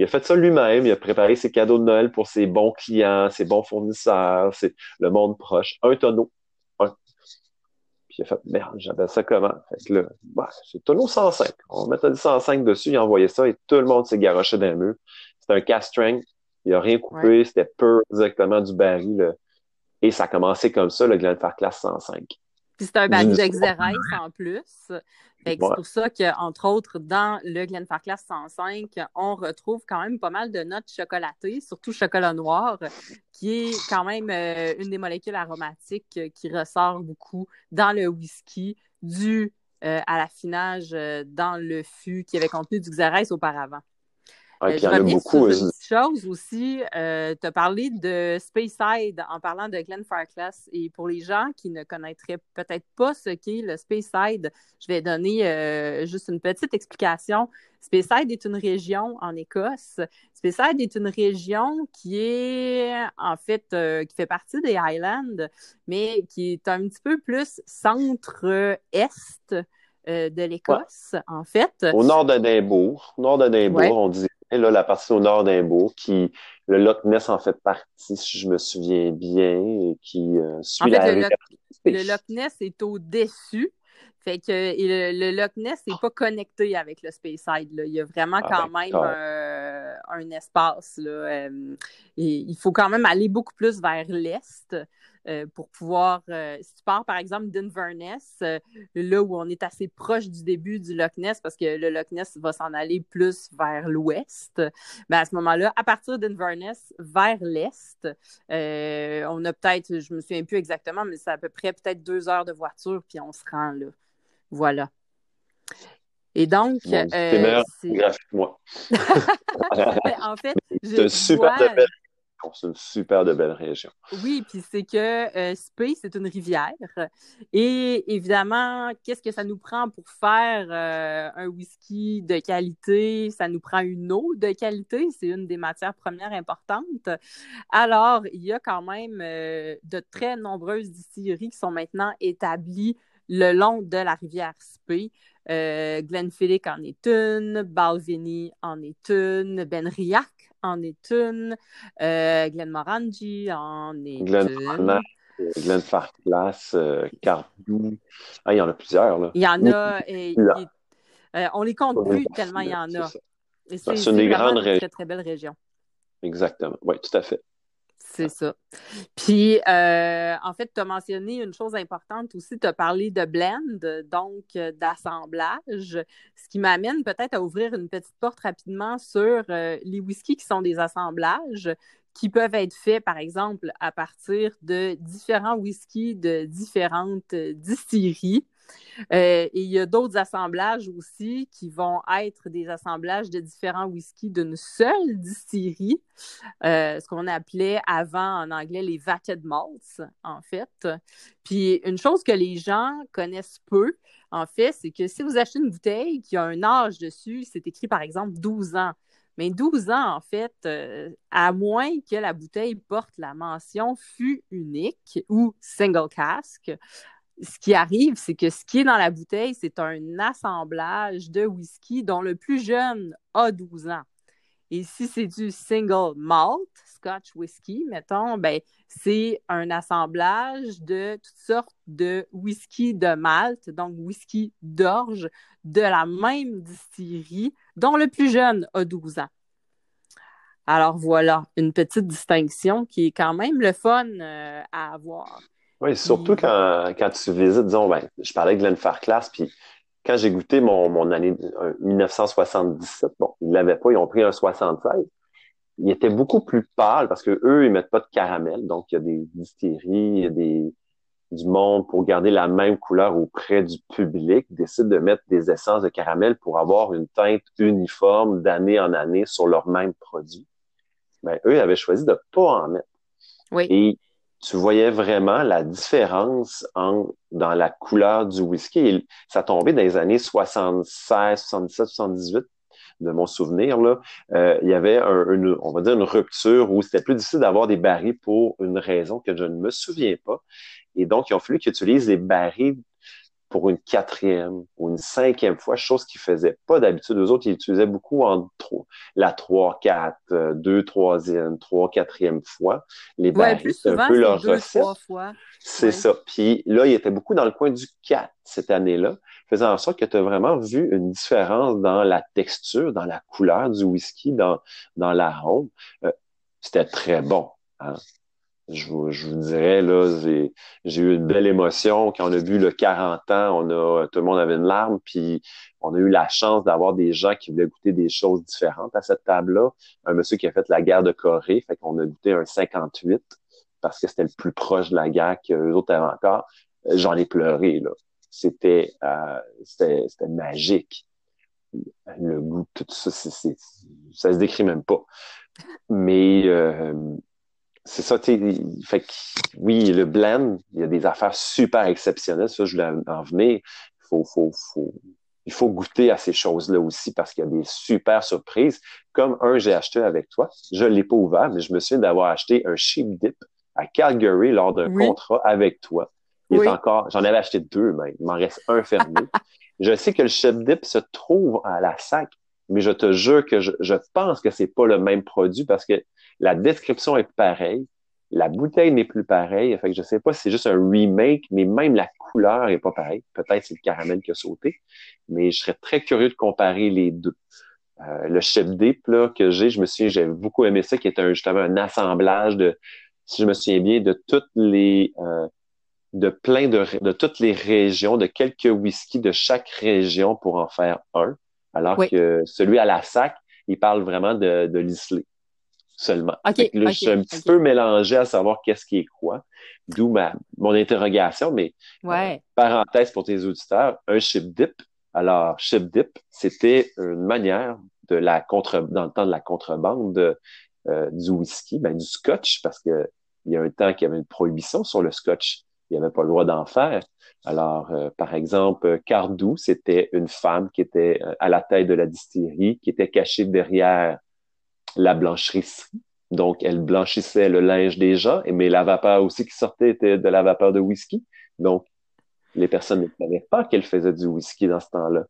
[0.00, 0.86] il a fait ça lui-même.
[0.86, 4.74] Il a préparé ses cadeaux de Noël pour ses bons clients, ses bons fournisseurs, c'est
[4.98, 5.76] le monde proche.
[5.82, 6.32] Un tonneau.
[6.78, 6.86] Un.
[8.08, 9.52] Puis il a fait, merde, j'appelle ça comment?
[9.68, 11.50] Fait que là, bah, c'est tonneau 105.
[11.68, 14.56] On mettait du 105 dessus, il a envoyé ça et tout le monde s'est garoché
[14.56, 14.94] d'un mur.
[15.38, 16.24] C'était un cast strength.
[16.64, 19.36] Il a rien coupé, c'était pur directement du baril.
[20.00, 22.24] Et ça a commencé comme ça, le Glenfarclas 105.
[22.78, 23.76] Puis c'est un baril d'Exerès
[24.18, 24.90] en plus.
[25.46, 30.52] C'est pour ça qu'entre autres, dans le Glenfarclas 105, on retrouve quand même pas mal
[30.52, 32.78] de notes chocolatées, surtout chocolat noir,
[33.32, 38.76] qui est quand même euh, une des molécules aromatiques qui ressort beaucoup dans le whisky
[39.02, 43.80] dû euh, à l'affinage euh, dans le fût qui avait contenu du xérès auparavant.
[44.62, 46.82] Euh, je reviens beaucoup, sur une chose aussi.
[46.94, 50.68] Euh, tu as parlé de Speyside en parlant de Glenn Farclas.
[50.72, 55.00] Et pour les gens qui ne connaîtraient peut-être pas ce qu'est le Speyside, je vais
[55.00, 57.48] donner euh, juste une petite explication.
[57.80, 60.00] Speyside est une région en Écosse.
[60.34, 65.48] Speyside est une région qui est, en fait, qui fait partie des Highlands,
[65.86, 69.54] mais qui est un petit peu plus centre-est
[70.06, 71.72] de l'Écosse, en fait.
[71.94, 73.14] Au nord d'Edimbourg.
[73.16, 74.26] Nord d'Edimbourg, on dit
[74.58, 76.32] là, la partie au nord d'Imbourg, qui
[76.66, 80.90] le Loch Ness en fait partie, si je me souviens bien, et qui euh, suit
[80.90, 81.28] la le,
[81.84, 83.72] le Loch Ness est au-dessus.
[84.22, 87.70] Fait que le, Loch Ness n'est pas connecté avec le Speyside.
[87.86, 88.94] Il y a vraiment ah, quand même
[90.08, 90.98] un, espace.
[90.98, 91.10] Là.
[91.10, 91.76] Euh,
[92.16, 94.74] il faut quand même aller beaucoup plus vers l'est.
[95.28, 98.58] Euh, pour pouvoir, euh, si tu pars par exemple d'Inverness, euh,
[98.94, 102.10] là où on est assez proche du début du Loch Ness, parce que le Loch
[102.10, 104.62] Ness va s'en aller plus vers l'ouest,
[105.10, 108.08] ben à ce moment-là, à partir d'Inverness vers l'est,
[108.48, 112.30] on a peut-être, je me souviens plus exactement, mais c'est à peu près peut-être deux
[112.30, 113.88] heures de voiture, puis on se rend là.
[114.50, 114.88] Voilà.
[116.34, 117.64] Et donc, c'est meilleur
[118.32, 118.60] moi.
[120.22, 121.56] en fait, je super
[122.54, 123.90] c'est une super de belle région.
[124.24, 126.72] Oui, puis c'est que euh, Spey, c'est une rivière.
[127.52, 133.30] Et évidemment, qu'est-ce que ça nous prend pour faire euh, un whisky de qualité?
[133.30, 135.08] Ça nous prend une eau de qualité.
[135.18, 137.08] C'est une des matières premières importantes.
[137.70, 142.96] Alors, il y a quand même euh, de très nombreuses distilleries qui sont maintenant établies
[143.30, 145.10] le long de la rivière Spey.
[145.48, 150.26] Euh, Glenfiddich en est une, Balvenie en est une, Benriac
[150.62, 151.56] en est une,
[152.02, 155.00] euh, Glenmorangie en est Glen une.
[155.56, 157.96] Glenfarclas, euh, Cardou.
[158.44, 159.18] Ah, il y en a plusieurs.
[159.18, 159.30] Là.
[159.34, 160.00] Il y en a.
[160.06, 160.36] Et, et,
[161.36, 163.08] euh, on les compte plus tellement il y en a.
[163.66, 164.78] C'est une des grandes régions.
[164.80, 165.54] très, très belle région.
[166.22, 166.76] Exactement.
[166.82, 167.40] Oui, tout à fait.
[168.12, 168.54] C'est ça.
[169.14, 173.24] Puis, euh, en fait, tu as mentionné une chose importante aussi, tu as parlé de
[173.24, 173.60] blend,
[174.10, 175.60] donc euh, d'assemblage,
[176.34, 180.44] ce qui m'amène peut-être à ouvrir une petite porte rapidement sur euh, les whiskies qui
[180.44, 181.70] sont des assemblages
[182.12, 188.44] qui peuvent être faits, par exemple, à partir de différents whiskies de différentes distilleries.
[189.12, 193.86] Euh, et il y a d'autres assemblages aussi qui vont être des assemblages de différents
[193.86, 196.00] whiskies d'une seule distillerie,
[196.64, 200.88] euh, ce qu'on appelait avant en anglais les vatted malts, en fait.
[201.44, 203.94] Puis une chose que les gens connaissent peu,
[204.30, 207.66] en fait, c'est que si vous achetez une bouteille qui a un âge dessus, c'est
[207.66, 208.92] écrit par exemple 12 ans.
[209.38, 214.42] Mais 12 ans, en fait, euh, à moins que la bouteille porte la mention fût
[214.50, 216.70] unique ou single cask,
[217.42, 221.46] ce qui arrive, c'est que ce qui est dans la bouteille, c'est un assemblage de
[221.46, 224.02] whisky dont le plus jeune a 12 ans.
[224.70, 231.38] Et si c'est du single malt, Scotch whisky, mettons, ben, c'est un assemblage de toutes
[231.38, 235.28] sortes de whisky de malt, donc whisky d'orge,
[235.64, 239.28] de la même distillerie, dont le plus jeune a 12 ans.
[240.66, 245.40] Alors voilà, une petite distinction qui est quand même le fun euh, à avoir.
[245.80, 249.50] Oui, surtout quand, quand tu visites, disons, ben, je parlais de Glenfarclas, puis
[250.04, 251.34] quand j'ai goûté mon, mon année
[251.80, 255.04] 1977, bon, ils l'avaient pas, ils ont pris un 76.
[255.78, 258.66] Il était beaucoup plus pâle parce que eux, ils mettent pas de caramel.
[258.66, 260.74] Donc, il y a des distilleries, il y a des,
[261.30, 265.82] du monde pour garder la même couleur auprès du public, décident de mettre des essences
[265.82, 270.46] de caramel pour avoir une teinte uniforme d'année en année sur leur même produit.
[271.22, 272.88] Ben, eux, ils avaient choisi de pas en mettre.
[273.52, 273.66] Oui.
[273.70, 273.98] Et
[274.42, 279.06] tu voyais vraiment la différence en, dans la couleur du whisky.
[279.28, 282.44] Ça tombait dans les années 76, 77, 78
[283.00, 284.00] de mon souvenir, là,
[284.32, 287.40] euh, il y avait un, une, on va dire une rupture où c'était plus difficile
[287.40, 290.42] d'avoir des barils pour une raison que je ne me souviens pas.
[290.96, 292.76] Et donc, il a fallu qu'ils utilisent des barils
[293.50, 297.18] pour une quatrième ou une cinquième fois, chose qu'ils faisaient pas d'habitude.
[297.18, 298.48] Eux autres, ils utilisaient beaucoup en
[299.16, 302.86] la 3, 4, 2, 3e, 3, 4e fois.
[303.18, 304.84] Les barils, c'est un peu leur recette.
[305.58, 305.92] C'est ouais.
[305.92, 306.14] ça.
[306.26, 309.16] Puis là, il était beaucoup dans le coin du 4 cette année-là,
[309.48, 313.20] faisant en sorte que tu as vraiment vu une différence dans la texture, dans la
[313.26, 314.60] couleur du whisky, dans,
[314.96, 315.68] dans l'arôme.
[316.04, 316.12] Euh,
[316.60, 317.50] C'était très bon.
[317.80, 317.94] Hein?
[318.72, 320.20] Je vous, je vous dirais, là,
[320.84, 324.18] j'ai eu une belle émotion quand on a vu le 40 ans, on a, tout
[324.20, 325.42] le monde avait une larme, puis
[325.80, 329.02] on a eu la chance d'avoir des gens qui voulaient goûter des choses différentes à
[329.02, 329.70] cette table-là.
[330.04, 333.22] Un monsieur qui a fait la guerre de Corée, fait qu'on a goûté un 58
[333.80, 336.46] parce que c'était le plus proche de la guerre qu'eux autres avaient encore.
[336.90, 337.90] J'en ai pleuré, là.
[338.30, 341.06] C'était, euh, c'était, magique.
[341.72, 343.56] Le goût, tout ça, c'est, c'est,
[344.12, 345.04] ça se décrit même pas.
[345.88, 347.16] Mais, euh,
[347.90, 349.12] c'est ça, tu sais, fait que,
[349.58, 353.56] oui, le blend, il y a des affaires super exceptionnelles, ça, je voulais en venir.
[353.56, 354.94] Il faut, faut, faut,
[355.44, 358.80] il faut goûter à ces choses-là aussi parce qu'il y a des super surprises.
[359.12, 362.30] Comme un j'ai acheté avec toi, je l'ai pas ouvert, mais je me souviens d'avoir
[362.30, 363.36] acheté un Sheep Dip
[363.74, 365.08] à Calgary lors d'un oui.
[365.08, 366.12] contrat avec toi.
[366.50, 366.66] Il oui.
[366.66, 369.20] est encore, j'en avais acheté deux même, il m'en reste un fermé.
[369.80, 372.30] je sais que le Sheep Dip se trouve à la sac,
[372.70, 375.84] mais je te jure que je, je pense que c'est pas le même produit parce
[375.84, 376.02] que
[376.38, 377.86] la description est pareille.
[378.30, 379.76] La bouteille n'est plus pareille.
[379.78, 382.78] Fait que je sais pas si c'est juste un remake, mais même la couleur est
[382.78, 383.24] pas pareille.
[383.34, 384.80] Peut-être c'est le caramel qui a sauté.
[385.28, 387.34] Mais je serais très curieux de comparer les deux.
[388.00, 391.08] Euh, le chef dip là, que j'ai, je me souviens, j'ai beaucoup aimé ça, qui
[391.08, 392.78] est un, justement un assemblage de,
[393.26, 395.48] si je me souviens bien, de toutes les euh,
[396.12, 400.68] de plein de, de toutes les régions, de quelques whiskies de chaque région pour en
[400.68, 401.36] faire un.
[401.72, 402.08] Alors oui.
[402.10, 403.36] que celui à la sac,
[403.68, 404.80] il parle vraiment de, de
[405.96, 406.36] seulement.
[406.44, 407.44] Okay, là, okay, je suis un petit okay.
[407.46, 409.44] peu mélangé à savoir qu'est-ce qui est quoi,
[409.86, 412.36] d'où ma mon interrogation, mais ouais.
[412.36, 414.72] euh, parenthèse pour tes auditeurs, un chip dip.
[415.12, 417.78] Alors, chip dip, c'était une manière
[418.08, 420.38] de la contre dans le temps de la contrebande de
[420.88, 423.08] euh, du whisky, ben, du scotch, parce que
[423.44, 425.62] il y a un temps qu'il y avait une prohibition sur le scotch.
[425.90, 427.02] Il n'y avait pas le droit d'en faire.
[427.44, 432.06] Alors, euh, par exemple, Cardou, c'était une femme qui était à la tête de la
[432.06, 434.18] distillerie, qui était cachée derrière
[434.96, 436.00] la blanchisserie.
[436.30, 440.28] Donc, elle blanchissait le linge des gens, mais la vapeur aussi qui sortait était de
[440.28, 441.24] la vapeur de whisky.
[441.58, 441.86] Donc,
[442.54, 445.24] les personnes ne savaient pas qu'elle faisait du whisky dans ce temps-là.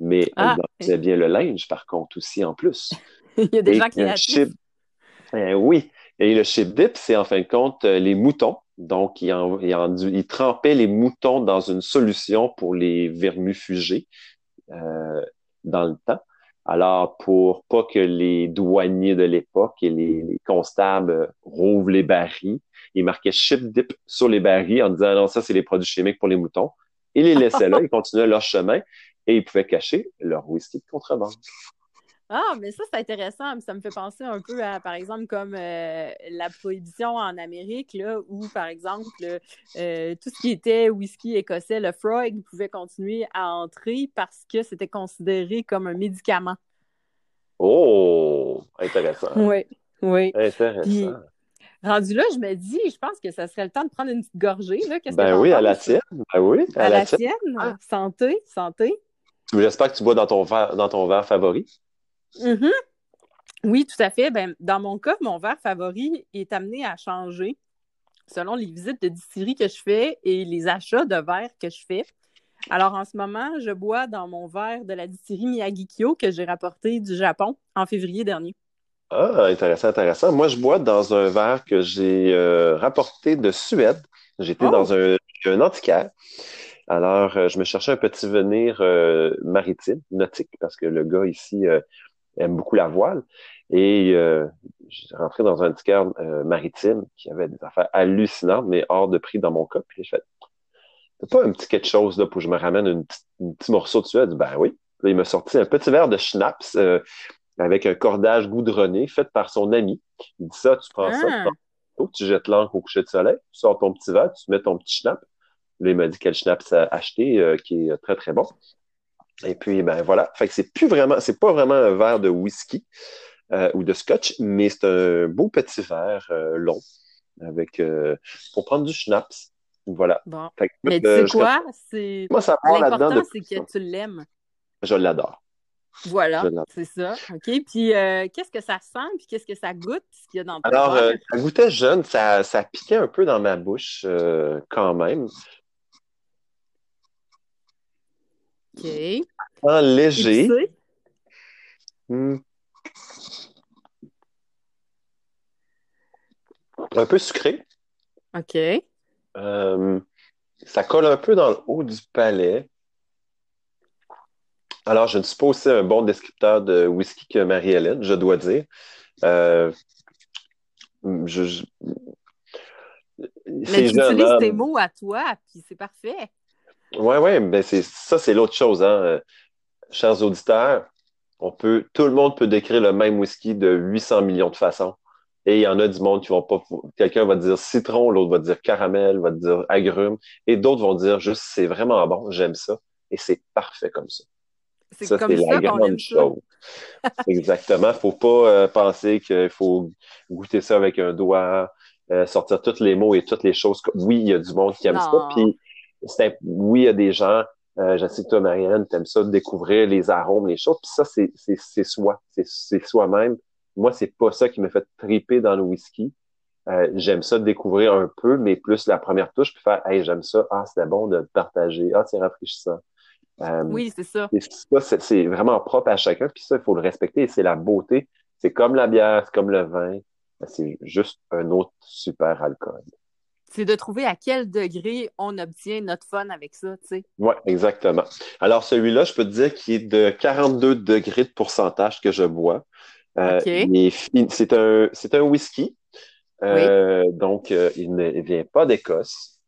[0.00, 2.92] Mais elle ah, blanchissait bien le linge, par contre, aussi en plus.
[3.36, 4.50] Il y a des gens qui chip...
[5.34, 5.90] Eh oui.
[6.18, 8.56] Et le chip dip, c'est en fin de compte euh, les moutons.
[8.78, 14.06] Donc, il, en, il, trempait les moutons dans une solution pour les vermifuger
[14.70, 15.24] euh,
[15.62, 16.20] dans le temps.
[16.64, 22.58] Alors, pour pas que les douaniers de l'époque et les, constables rouvrent les barils,
[22.94, 26.18] ils marquaient chip dip sur les barils en disant non, ça, c'est les produits chimiques
[26.18, 26.70] pour les moutons.
[27.14, 28.80] Ils les laissaient là, ils continuaient leur chemin
[29.26, 31.34] et ils pouvaient cacher leur whisky de contrebande.
[32.30, 33.60] Ah, mais ça, c'est intéressant.
[33.60, 37.92] Ça me fait penser un peu à, par exemple, comme euh, la prohibition en Amérique,
[37.92, 39.04] là, où, par exemple,
[39.76, 44.62] euh, tout ce qui était whisky écossais, le Freud pouvait continuer à entrer parce que
[44.62, 46.56] c'était considéré comme un médicament.
[47.58, 49.32] Oh, intéressant.
[49.36, 49.66] Oui,
[50.00, 50.32] oui.
[50.34, 51.20] Intéressant.
[51.82, 54.22] rendu là, je me dis, je pense que ça serait le temps de prendre une
[54.22, 54.80] petite gorgée.
[54.88, 54.98] Là.
[55.12, 56.00] Ben oui, à la tienne.
[56.10, 57.30] Ben oui, à, la, tienne?
[57.86, 58.98] Santé, santé.
[59.52, 61.82] J'espère que tu bois dans ton verre, dans ton verre favori.
[62.40, 62.72] Mm-hmm.
[63.64, 64.30] Oui, tout à fait.
[64.30, 67.56] Ben, dans mon cas, mon verre favori est amené à changer
[68.26, 71.84] selon les visites de distillerie que je fais et les achats de verre que je
[71.86, 72.04] fais.
[72.70, 76.44] Alors, en ce moment, je bois dans mon verre de la distillerie Miyagikyo que j'ai
[76.44, 78.54] rapporté du Japon en février dernier.
[79.10, 80.32] Ah, intéressant, intéressant.
[80.32, 84.02] Moi, je bois dans un verre que j'ai euh, rapporté de Suède.
[84.38, 84.94] J'étais dans oh!
[84.94, 85.16] un,
[85.46, 86.10] un antiquaire.
[86.88, 91.26] Alors, euh, je me cherchais un petit venir euh, maritime, nautique, parce que le gars
[91.26, 91.64] ici
[92.36, 93.22] aime beaucoup la voile.
[93.70, 94.46] Et euh,
[94.88, 99.18] j'ai rentré dans un ticket euh, maritime qui avait des affaires hallucinantes, mais hors de
[99.18, 99.80] prix dans mon cas.
[99.88, 100.22] Puis j'ai fait,
[101.20, 103.04] c'est pas un petit quelque chose là, pour que je me ramène une,
[103.40, 104.18] un petit morceau dessus.
[104.18, 104.76] Elle dit, ben oui.
[105.04, 107.00] il m'a sorti un petit verre de schnapps euh,
[107.58, 110.00] avec un cordage goudronné fait par son ami.
[110.38, 111.48] Il dit ça, tu prends ça, tu,
[112.00, 112.04] ah.
[112.12, 114.76] tu jettes l'encre au coucher de soleil, tu sors ton petit verre, tu mets ton
[114.78, 115.24] petit schnapp.
[115.80, 118.46] Là, il m'a dit quel schnapp ça a acheté, qui est très, très bon.
[119.42, 120.30] Et puis, ben voilà.
[120.34, 122.84] Fait que c'est plus vraiment, c'est pas vraiment un verre de whisky
[123.52, 126.80] euh, ou de scotch, mais c'est un beau petit verre euh, long
[127.40, 128.16] avec euh,
[128.52, 129.52] pour prendre du schnapps.
[129.86, 130.22] Voilà.
[130.24, 130.48] Bon.
[130.82, 131.62] mais tu sais quoi?
[131.90, 132.26] C'est...
[132.30, 134.24] Moi, ça L'important, c'est que tu l'aimes.
[134.82, 135.42] Je l'adore.
[136.06, 137.14] Voilà, c'est ça.
[137.32, 137.44] OK.
[137.44, 137.90] Puis,
[138.32, 138.98] qu'est-ce que ça sent?
[139.18, 140.02] Puis, qu'est-ce que ça goûte?
[140.10, 142.02] Ce qu'il y a dans Alors, ça goûtait jeune.
[142.02, 144.06] Ça, ça piquait un peu dans ma bouche
[144.70, 145.28] quand même.
[148.76, 148.86] OK.
[149.62, 150.48] Un léger.
[152.08, 152.36] Hmm.
[156.96, 157.64] Un peu sucré.
[158.36, 158.56] OK.
[159.36, 160.00] Euh,
[160.64, 162.68] ça colle un peu dans le haut du palais.
[164.86, 168.36] Alors, je ne suis pas aussi un bon descripteur de whisky que Marie-Hélène, je dois
[168.36, 168.64] dire.
[169.24, 169.72] Euh,
[171.02, 171.64] je,
[173.46, 176.30] Mais tu utilises tes mots à toi, puis c'est parfait.
[176.98, 179.02] Oui, oui, ben c'est ça, c'est l'autre chose, hein.
[179.02, 179.20] Euh,
[179.90, 180.86] chers auditeurs,
[181.38, 184.94] on peut, tout le monde peut décrire le même whisky de 800 millions de façons.
[185.46, 186.62] Et il y en a du monde qui vont pas,
[186.96, 191.20] quelqu'un va dire citron, l'autre va dire caramel, va dire agrumes, et d'autres vont dire
[191.20, 192.78] juste c'est vraiment bon, j'aime ça,
[193.10, 194.24] et c'est parfait comme ça.
[194.98, 196.38] C'est comme ça la grande chose.
[197.26, 197.92] Exactement.
[197.92, 199.90] Faut pas euh, penser qu'il faut
[200.30, 201.72] goûter ça avec un doigt,
[202.10, 203.82] euh, sortir tous les mots et toutes les choses.
[203.94, 205.28] Oui, il y a du monde qui aime ça.
[205.34, 205.58] Puis
[206.42, 207.44] oui, il y a des gens,
[207.78, 211.04] euh, je sais que toi, Marianne, t'aimes ça, découvrir les arômes, les choses, puis ça,
[211.04, 213.36] c'est, c'est, c'est soi, c'est, c'est soi-même.
[213.76, 216.12] Moi, c'est pas ça qui me fait triper dans le whisky.
[216.68, 220.04] Euh, j'aime ça de découvrir un peu, mais plus la première touche, puis faire, hey,
[220.04, 222.78] j'aime ça, ah, c'est bon de partager, ah, c'est rafraîchissant.
[223.40, 224.30] Euh, oui, c'est ça.
[224.40, 227.56] ça c'est, vraiment propre à chacun, puis ça, il faut le respecter, et c'est la
[227.56, 228.08] beauté.
[228.38, 229.98] C'est comme la bière, c'est comme le vin,
[230.46, 232.82] c'est juste un autre super alcool
[233.54, 237.04] c'est de trouver à quel degré on obtient notre fun avec ça, tu sais.
[237.18, 238.02] Oui, exactement.
[238.40, 242.24] Alors, celui-là, je peux te dire qu'il est de 42 degrés de pourcentage que je
[242.24, 242.64] bois.
[243.16, 245.76] Euh, c'est un, un whisky.
[246.42, 249.38] Euh, donc, euh, il ne vient pas d'Écosse.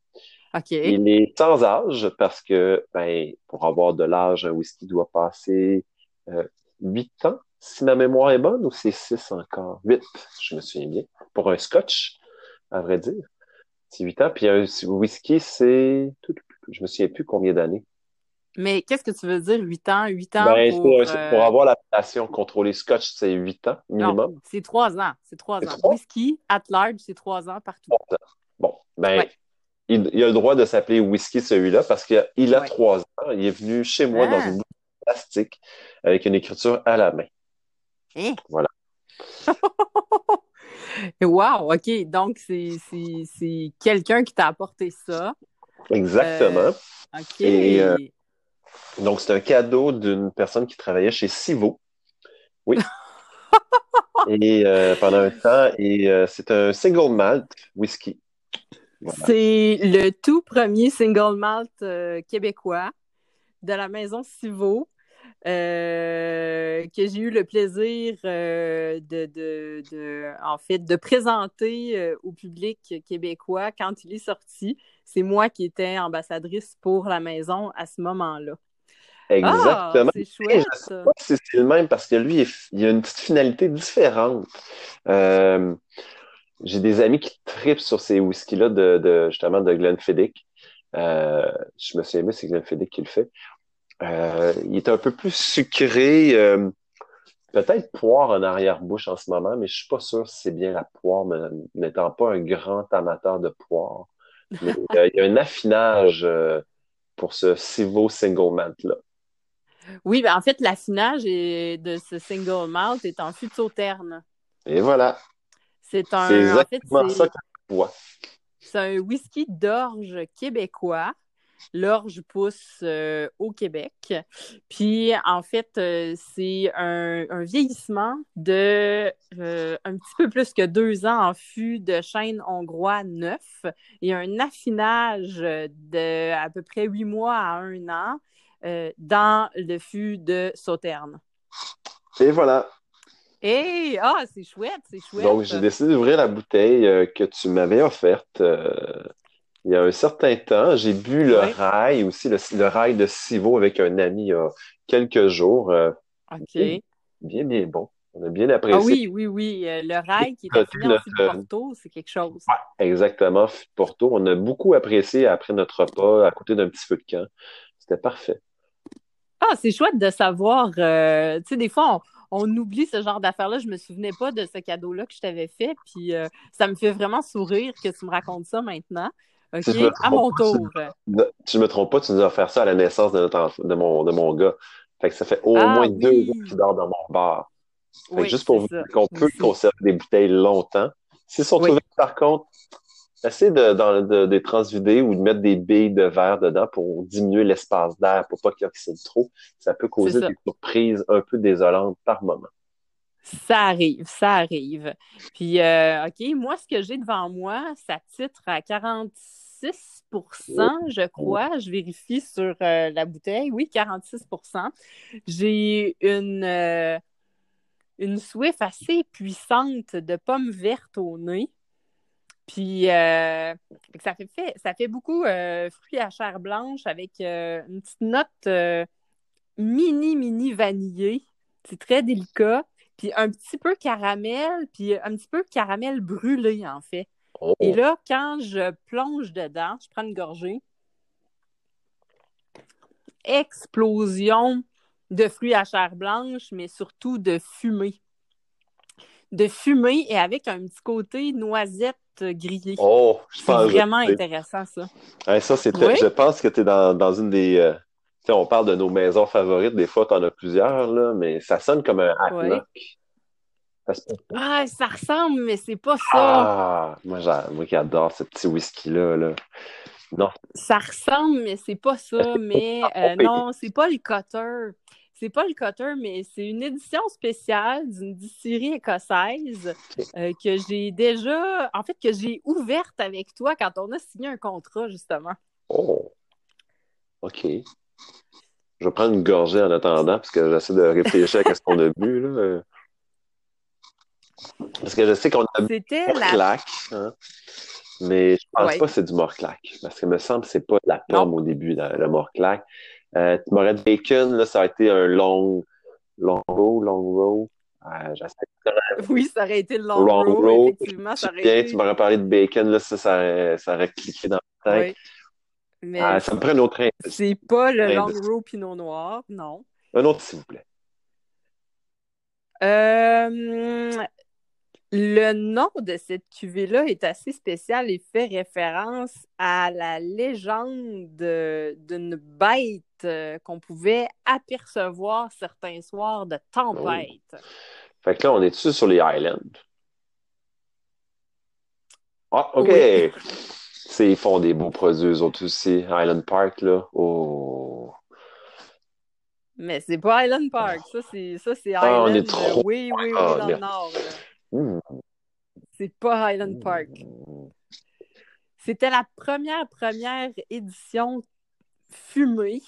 [0.55, 0.71] OK.
[0.71, 5.85] Il est sans âge parce que, ben, pour avoir de l'âge, un whisky doit passer
[6.81, 9.81] 8 ans, si ma mémoire est bonne, ou c'est 6 encore?
[9.85, 10.01] 8,
[10.43, 11.03] je me souviens bien,
[11.35, 12.19] pour un scotch,
[12.71, 13.25] à vrai dire.
[13.91, 14.31] C'est 8 ans.
[14.35, 16.13] Puis un whisky, c'est.
[16.69, 17.85] Je me souviens plus combien d'années.
[18.59, 20.07] Mais qu'est-ce que tu veux dire, 8 ans?
[20.07, 20.83] 8 ans Ben, pour...
[20.83, 24.41] pour, euh, pour avoir l'appellation contrôlée Scotch, c'est 8 ans minimum.
[24.45, 25.13] C'est 3 ans.
[25.25, 25.77] C'est 3 C'est ans.
[25.79, 25.91] trois?
[25.93, 27.91] Whisky, at large, c'est 3 ans partout.
[28.59, 29.31] Bon, ben, Ouais.
[29.89, 32.67] il, il a le droit de s'appeler whisky celui-là parce qu'il a, il a Ouais.
[32.67, 33.31] trois ans.
[33.33, 34.47] Il est venu chez moi dans Ah.
[34.49, 35.61] une bouteille plastique
[36.03, 37.27] avec une écriture à la main.
[38.17, 38.35] Hein?
[38.49, 38.69] Voilà.
[41.23, 41.91] wow, OK.
[42.07, 45.35] Donc, c'est quelqu'un qui t'a apporté ça.
[45.91, 46.71] Exactement.
[47.19, 47.41] OK.
[47.41, 47.97] Et, euh,
[48.99, 51.81] Donc, c'est un cadeau d'une personne qui travaillait chez Sivo.
[52.67, 52.79] Oui.
[54.29, 58.19] et euh, pendant un temps, et euh, c'est un single malt whisky.
[59.01, 59.27] Voilà.
[59.27, 62.91] C'est le tout premier single malt euh, québécois
[63.63, 64.96] de la maison Sivo euh,
[65.47, 72.33] que j'ai eu le plaisir euh, de, de, de- en fait, de présenter euh, au
[72.33, 74.77] public québécois quand il est sorti.
[75.05, 78.55] C'est moi qui étais ambassadrice pour la maison à ce moment-là.
[79.31, 80.11] Exactement.
[80.11, 80.67] Ah, c'est chouette.
[80.73, 83.69] Je sais pas si c'est le même parce que lui, il a une petite finalité
[83.69, 84.47] différente.
[85.09, 85.75] Euh,
[86.65, 90.47] j'ai des amis qui tripent sur ces whiskies-là de, de, justement de Glenfiddich.
[90.97, 93.31] Euh, je me souviens c'est Glenfiddich qui le fait.
[94.03, 96.71] Euh, il est un peu plus sucré, euh,
[97.53, 100.73] peut-être poire en arrière-bouche en ce moment, mais je suis pas sûr si c'est bien
[100.73, 101.25] la poire,
[101.75, 104.07] n'étant pas un grand amateur de poire.
[104.61, 106.27] Mais euh, il y a un affinage
[107.17, 108.97] pour ce Civo Single Malt-là.
[110.05, 113.33] Oui, ben, en fait, l'affinage de ce single malt est en
[113.75, 114.25] terne.
[114.67, 115.17] Et voilà.
[115.81, 117.39] C'est un, C'est en fait, exactement ça que
[117.71, 117.93] je vois.
[118.59, 121.13] C'est un whisky d'orge québécois.
[121.73, 124.15] L'orge pousse euh, au Québec.
[124.69, 130.65] Puis, en fait, euh, c'est un, un vieillissement de euh, un petit peu plus que
[130.65, 133.65] deux ans en fût de chêne hongrois neuf
[134.03, 138.19] et un affinage de à peu près huit mois à un an
[138.99, 141.21] dans le fût de Sauterne.
[142.19, 142.69] Et voilà.
[143.41, 143.99] Hey!
[144.03, 145.25] Ah, c'est chouette, c'est chouette.
[145.25, 146.83] Donc, j'ai décidé d'ouvrir la bouteille
[147.15, 148.43] que tu m'avais offerte
[149.67, 150.77] il y a un certain temps.
[150.77, 151.53] J'ai bu le Oui.
[151.53, 154.49] rail aussi, le, le rail de Civo avec un ami il y a
[154.87, 155.71] quelques jours.
[155.73, 155.91] Euh,
[156.33, 156.63] OK.
[157.21, 157.89] bien, bien bon.
[158.15, 158.81] On a bien Ah apprécié.
[158.81, 159.69] oui, oui, oui.
[159.69, 162.43] Euh, Le rail qui est Notre- affiné en de notre- Porto, c'est quelque chose.
[162.79, 164.09] Exactement, fût de Porto.
[164.13, 167.27] On a beaucoup apprécié après notre repas à côté d'un petit feu de camp.
[167.79, 168.41] C'était parfait.
[169.41, 170.71] Ah, c'est chouette de savoir.
[170.79, 172.01] euh, tu sais, des fois,
[172.31, 173.59] on, on oublie ce genre d'affaires-là.
[173.59, 175.77] Je me souvenais pas de ce cadeau-là que je t'avais fait.
[175.93, 179.11] Puis euh, ça me fait vraiment sourire que tu me racontes ça maintenant.
[179.53, 179.63] OK?
[179.63, 180.69] Si À mon pas, tour.
[181.45, 183.39] Si je me trompe pas, tu nous as offert ça à la naissance de, notre
[183.39, 184.55] enf- de, mon, de mon gars.
[185.01, 185.99] Fait que ça fait au Ah moins oui.
[185.99, 187.51] deux ans qu'il dort dans mon bar.
[188.09, 190.91] Fait que Oui, juste pour vous dire qu'on peut conserver des bouteilles longtemps.
[191.27, 191.71] S'ils sont Oui.
[191.71, 192.47] ouverts, par contre,
[193.25, 196.67] essayez de, dans, de, de les transvider ou de mettre des billes de verre dedans
[196.73, 199.31] pour diminuer l'espace d'air, pour pas qu'il oxyde trop.
[199.59, 202.49] Ça peut causer des surprises un peu désolantes par moment.
[203.27, 204.95] Ça arrive, ça arrive.
[205.35, 209.21] Puis, euh, OK, moi, ce que j'ai devant moi, ça titre à 46%
[210.89, 211.59] je crois.
[211.59, 213.51] Je vérifie sur euh, la bouteille.
[213.51, 214.71] Oui, 46%
[215.27, 216.99] J'ai une, euh,
[217.99, 221.51] une Swift assez puissante de pommes vertes au nez.
[222.47, 223.55] Puis, euh,
[224.05, 228.77] ça fait, fait- ça fait beaucoup euh, fruits à chair blanche avec une petite note
[229.59, 231.27] mini, mini vanillée.
[231.69, 232.65] C'est très délicat.
[232.97, 237.07] Puis un petit peu caramel, puis un petit peu caramel brûlé, en fait.
[237.41, 237.55] Oh.
[237.61, 240.63] Et là, quand je plonge dedans, je prends une gorgée.
[243.25, 244.63] Explosion
[245.11, 248.01] de fruits à chair blanche, mais surtout de fumée.
[249.33, 252.77] De fumée et avec un petit côté noisette grillée.
[252.79, 254.89] Oh, je C'est pense vraiment intéressant, ça.
[255.27, 255.99] Ouais, ça, c'est très- Oui?
[256.01, 257.57] Je pense que tu es dans, dans une des.
[257.59, 257.75] euh,
[258.33, 259.75] on parle de nos maisons favorites.
[259.75, 262.15] Des fois, tu en as plusieurs, là, mais ça sonne comme un
[263.95, 264.37] se peut pas.
[264.37, 266.05] Ah, ça ressemble, mais c'est pas ça.
[266.13, 267.21] Ah, moi,
[267.67, 269.17] qui adore ce petit whisky-là.
[269.17, 269.35] Là.
[270.17, 272.35] Non, Ça ressemble, mais c'est pas ça.
[272.39, 274.77] Mais euh, non, c'est pas le cutter.
[275.19, 279.75] C'est pas le cutter, mais c'est une édition spéciale d'une distillerie écossaise
[280.15, 284.29] euh, que j'ai déjà, en fait, que j'ai ouverte avec toi quand on a signé
[284.29, 285.33] un contrat, justement.
[285.71, 286.13] Oh,
[287.23, 287.47] OK.
[288.81, 291.79] Je vais prendre une gorgée en attendant, parce que j'essaie de réfléchir à ce qu'on
[291.79, 292.21] a bu.
[292.21, 292.61] Là.
[294.81, 296.07] Parce que je sais qu'on a bu la.
[296.15, 296.61] morclac,
[296.93, 297.15] hein,
[298.03, 298.79] mais je pense Ouais.
[298.79, 299.59] pas que c'est du morclac.
[299.81, 302.63] Parce que me semble que c'est pas de la pomme au début, le morclac.
[303.17, 305.65] Euh, tu m'aurais dit bacon, là, ça a été un long,
[306.19, 307.51] long row, long row.
[307.87, 308.15] Euh,
[309.09, 310.69] Oui, ça aurait été le long, Long row, row.
[310.69, 311.17] effectivement.
[311.17, 311.71] Ça aurait été...
[311.71, 314.97] tu m'aurais parlé de bacon, là, ça, ça aurait, ça aurait cliqué dans la tête.
[314.97, 315.03] Oui.
[315.87, 317.95] Mais Ah, ça me prend un autre c'est pas le.
[317.95, 319.65] Long Row Pinot Noir, non.
[319.95, 320.65] Un autre, s'il vous plaît.
[322.63, 324.05] Euh,
[324.93, 331.77] le nom de cette cuvée-là est assez spécial et fait référence à la légende de-
[331.79, 337.37] d'une bête euh, qu'on pouvait apercevoir certains soirs de tempête.
[338.03, 339.39] Fait que là, on est dessus sur les Highlands.
[342.31, 342.69] Ah, OK.
[342.69, 343.11] Oui.
[344.01, 345.85] Ils font des beaux produits, eux autres aussi.
[345.89, 346.87] Highland Park, là.
[346.93, 347.93] Oh.
[349.57, 352.91] Mais c'est pas Highland Park, ça c'est ça c'est Ah, on est trop- euh, oui,
[352.95, 353.61] oui, oui, Ah, dans merde.
[353.61, 353.93] le nord.
[354.53, 354.81] Mmh.
[355.73, 356.89] C'est pas Highland Park.
[358.59, 361.23] C'était la première, première édition
[361.89, 362.61] fumée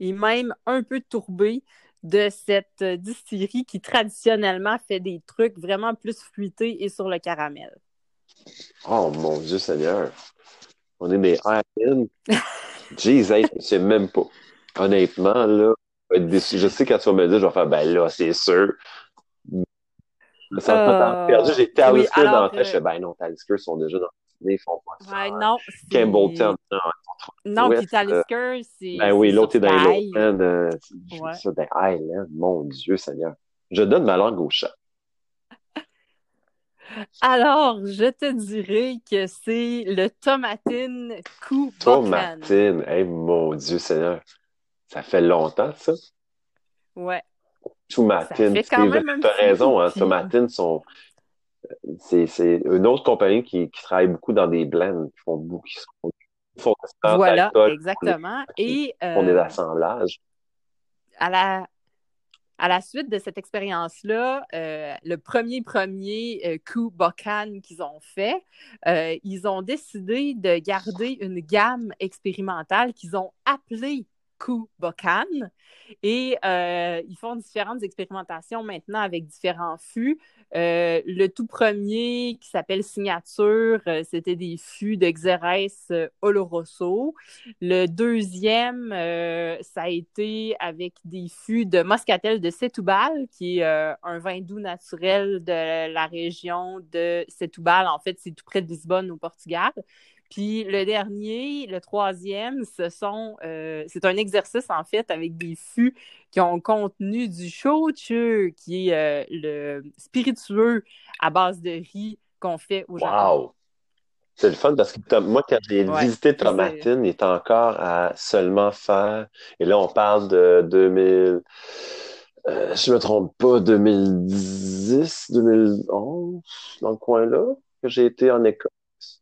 [0.00, 1.62] et même un peu tourbée
[2.02, 7.74] de cette distillerie qui traditionnellement fait des trucs vraiment plus fruités et sur le caramel.
[8.88, 10.10] Oh, mon Dieu Seigneur.
[11.00, 12.06] On est des Highlands.
[12.98, 14.24] Jeez, hey, je sais même pas.
[14.78, 15.74] Honnêtement, là,
[16.10, 18.72] je sais quand tu vas me dire, je vais faire, ben là, c'est sûr.
[20.50, 21.50] Me sens Euh, perdu.
[21.56, 22.64] J'ai oui, Talisker dans alors, la tête.
[22.64, 24.08] Je euh, fais, ben non, Talisker sont déjà dans
[24.46, 25.10] ils font pas ça.
[25.12, 26.78] Ouais, non, c'est- Campbellton, non.
[27.46, 28.96] Non, puis Talisker, c'est.
[28.98, 30.10] Ben oui, l'autre est dans les.
[30.10, 30.40] Lowlands.
[30.40, 30.70] euh,
[31.20, 31.34] Ouais.
[31.34, 32.26] ça dans Highlands.
[32.30, 33.34] Mon Dieu Seigneur.
[33.70, 34.74] Je donne ma langue au chat.
[37.20, 41.14] Alors, je te dirais que c'est le Tomatine
[41.46, 42.84] Coup Tomatine.
[42.86, 44.20] Hey, mon Dieu Seigneur.
[44.88, 45.92] Ça fait longtemps, ça.
[46.94, 47.22] Ouais.
[47.88, 48.54] Tomatine.
[48.54, 49.90] T'as petit raison, hein.
[49.90, 50.82] puis- Tomatine sont.
[51.98, 52.26] C'est,
[52.64, 56.10] une autre compagnie qui, qui travaille beaucoup dans des blends, qui font beaucoup, qui sont-
[56.56, 56.74] qui font
[57.16, 58.44] Voilà, exactement.
[58.58, 60.20] Et qui font des euh, assemblages.
[61.18, 61.66] à la,
[62.58, 68.00] à la suite de cette expérience-là, euh, le premier premier euh, coup Bocan qu'ils ont
[68.00, 68.44] fait,
[68.86, 74.06] euh, ils ont décidé de garder une gamme expérimentale qu'ils ont appelée
[74.38, 75.24] coup Bocan.
[76.02, 80.18] Et euh, ils font différentes expérimentations maintenant avec différents fûts.
[80.54, 87.14] Euh, le tout premier qui s'appelle Signature, euh, c'était des fûts de Oloroso.
[87.60, 88.90] Le deuxième,
[89.62, 94.60] ça a été avec des fûts de Moscatel de Setúbal, qui est un vin doux
[94.60, 97.86] naturel de la région de Setúbal.
[97.86, 99.72] En fait, c'est tout près de Lisbonne, au Portugal.
[100.34, 105.54] Puis le dernier, le troisième, ce sont, euh, c'est un exercice en fait avec des
[105.56, 105.94] fûts
[106.32, 110.84] qui ont contenu du shochu, qui est euh, le spiritueux
[111.20, 113.32] à base de riz qu'on fait au Japon.
[113.32, 113.54] Wow!
[114.36, 117.22] C'est le fun parce que tom- moi, quand j'ai Ouais, visité puis Tomatine, il est
[117.24, 119.28] encore à seulement faire,
[119.60, 121.42] et là, on parle de 2000,
[122.48, 126.42] euh, je me trompe pas, 2010, 2011,
[126.82, 128.70] dans le coin-là, que j'ai été en Écosse,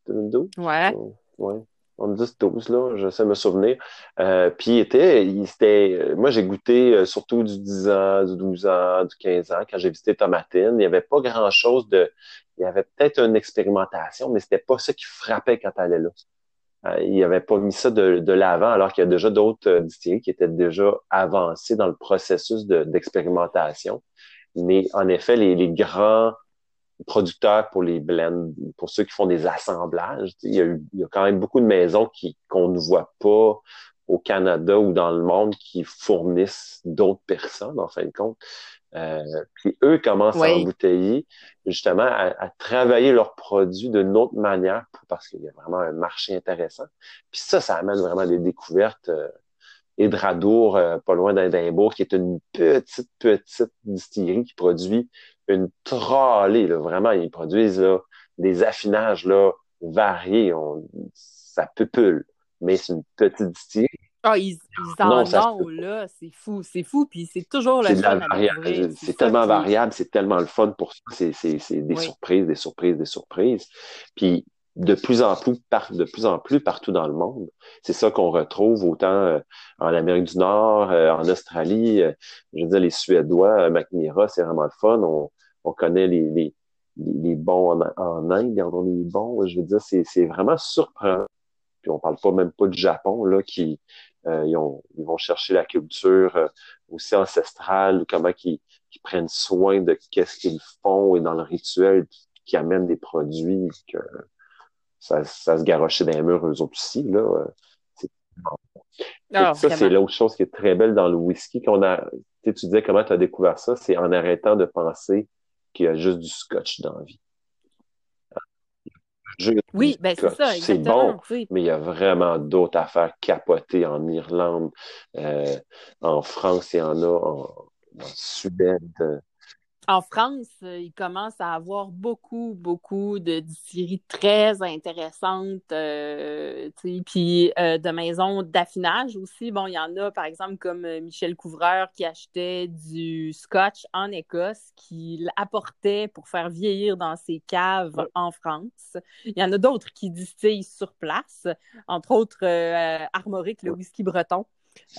[0.07, 0.51] 2012.
[0.59, 0.95] Ouais.
[1.39, 1.61] Ouais.
[1.99, 3.77] En 10-12, là, je sais me souvenir.
[4.19, 8.25] Euh, puis il était, il était, euh, moi j'ai goûté euh, surtout du 10 ans,
[8.25, 10.71] du 12 ans, du 15 ans quand j'ai visité Tomatine.
[10.73, 12.11] Il n'y avait pas grand-chose de,
[12.59, 15.99] il y avait peut-être une expérimentation, mais c'était pas ça qui frappait quand elle allait
[16.01, 16.09] là.
[16.87, 19.79] Euh, il n'avait pas mis ça de, de l'avant, alors qu'il y a déjà d'autres
[19.81, 24.03] distilleries qui étaient déjà avancées dans le processus de- d'expérimentation.
[24.57, 26.33] Mais en effet, les, les grands
[27.03, 31.01] producteurs pour les blends, pour ceux qui font des assemblages, il y a, eu, il
[31.01, 33.61] y a quand même beaucoup de maisons qui qu'on ne voit pas
[34.09, 38.37] au Canada ou dans le monde qui fournissent d'autres personnes, en fin de compte.
[38.95, 39.23] Euh,
[39.55, 41.27] puis eux commencent à embouteiller,
[41.65, 45.79] justement, à, à travailler leurs produits d'une autre manière pour- parce qu'il y a vraiment
[45.79, 46.85] un marché intéressant.
[47.31, 49.09] Puis ça, ça amène vraiment des découvertes.
[49.09, 49.29] Euh,
[49.99, 55.11] Hydradour, euh, pas loin d'Édimbourg, qui est une petite, petite distillerie qui produit
[55.49, 57.13] une trolley, là, vraiment.
[57.13, 57.99] Ils produisent là,
[58.39, 60.53] des affinages là, variés.
[60.55, 60.85] On,
[61.15, 62.25] ça pupule,
[62.61, 63.89] mais c'est une petite distillerie.
[64.25, 66.07] Ah, ils, ils en ont, là.
[66.21, 67.07] C'est fou, c'est fou.
[67.07, 68.21] Puis c'est toujours le fun.
[68.95, 71.01] C'est tellement variable, c'est tellement le fun pour ça.
[71.33, 71.99] C'est, des Oui.
[71.99, 73.67] surprises, des surprises, des surprises.
[74.15, 74.45] Puis
[74.77, 77.49] de plus en plus, par, de plus en plus partout dans le monde.
[77.83, 79.41] C'est ça qu'on retrouve autant euh,
[79.79, 82.03] en Amérique du Nord, euh, en Australie.
[82.03, 82.13] euh,
[82.55, 85.01] je veux dire, les Suédois, McNira, c'est vraiment le fun.
[85.03, 85.31] On,
[85.65, 86.55] on connaît les, les,
[86.97, 89.47] les, bons en, en Inde, on les bons.
[89.47, 91.27] Je veux dire, c'est, vraiment surprenant.
[91.83, 93.81] Puis on parle pas même pas du Japon, là, qui
[94.27, 96.47] euh, ils, ont, ils vont chercher la culture euh,
[96.89, 98.61] aussi ancestrale, comment ils,
[98.95, 102.07] ils prennent soin de qu'est-ce qu'ils font et dans le rituel,
[102.45, 103.99] qui amènent des produits que
[105.03, 107.19] ça, ça se garochait dans les murs eux autres aussi, là.
[107.19, 107.45] euh,
[107.97, 108.09] c'est-
[109.35, 112.09] Ah, ça, c'est l'autre chose qui est très belle dans le whisky qu'on a.
[112.45, 115.29] Tu sais, tu disais comment tu as découvert ça, c'est en arrêtant de penser
[115.73, 117.19] qu'il y a juste du scotch dans la vie.
[119.75, 121.19] oui, ben c'est ça, C'est bon,
[121.51, 124.71] mais il y a vraiment d'autres affaires capotées en Irlande.
[125.17, 125.59] Euh,
[126.01, 127.43] en France, il y en a en,
[128.01, 129.23] en Suède.
[129.89, 136.71] En France, euh, il commence à avoir beaucoup, beaucoup de distilleries très intéressantes, euh,
[137.05, 139.51] puis euh, de maisons d'affinage aussi.
[139.51, 144.13] Bon, il y en a, par exemple, comme Michel Couvreur qui achetait du scotch en
[144.13, 148.97] Écosse, qui l'apportait pour faire vieillir dans ses caves en France.
[149.25, 151.49] Il y en a d'autres qui distillent sur place,
[151.89, 152.45] entre autres
[153.13, 154.47] Armoric, le whisky breton.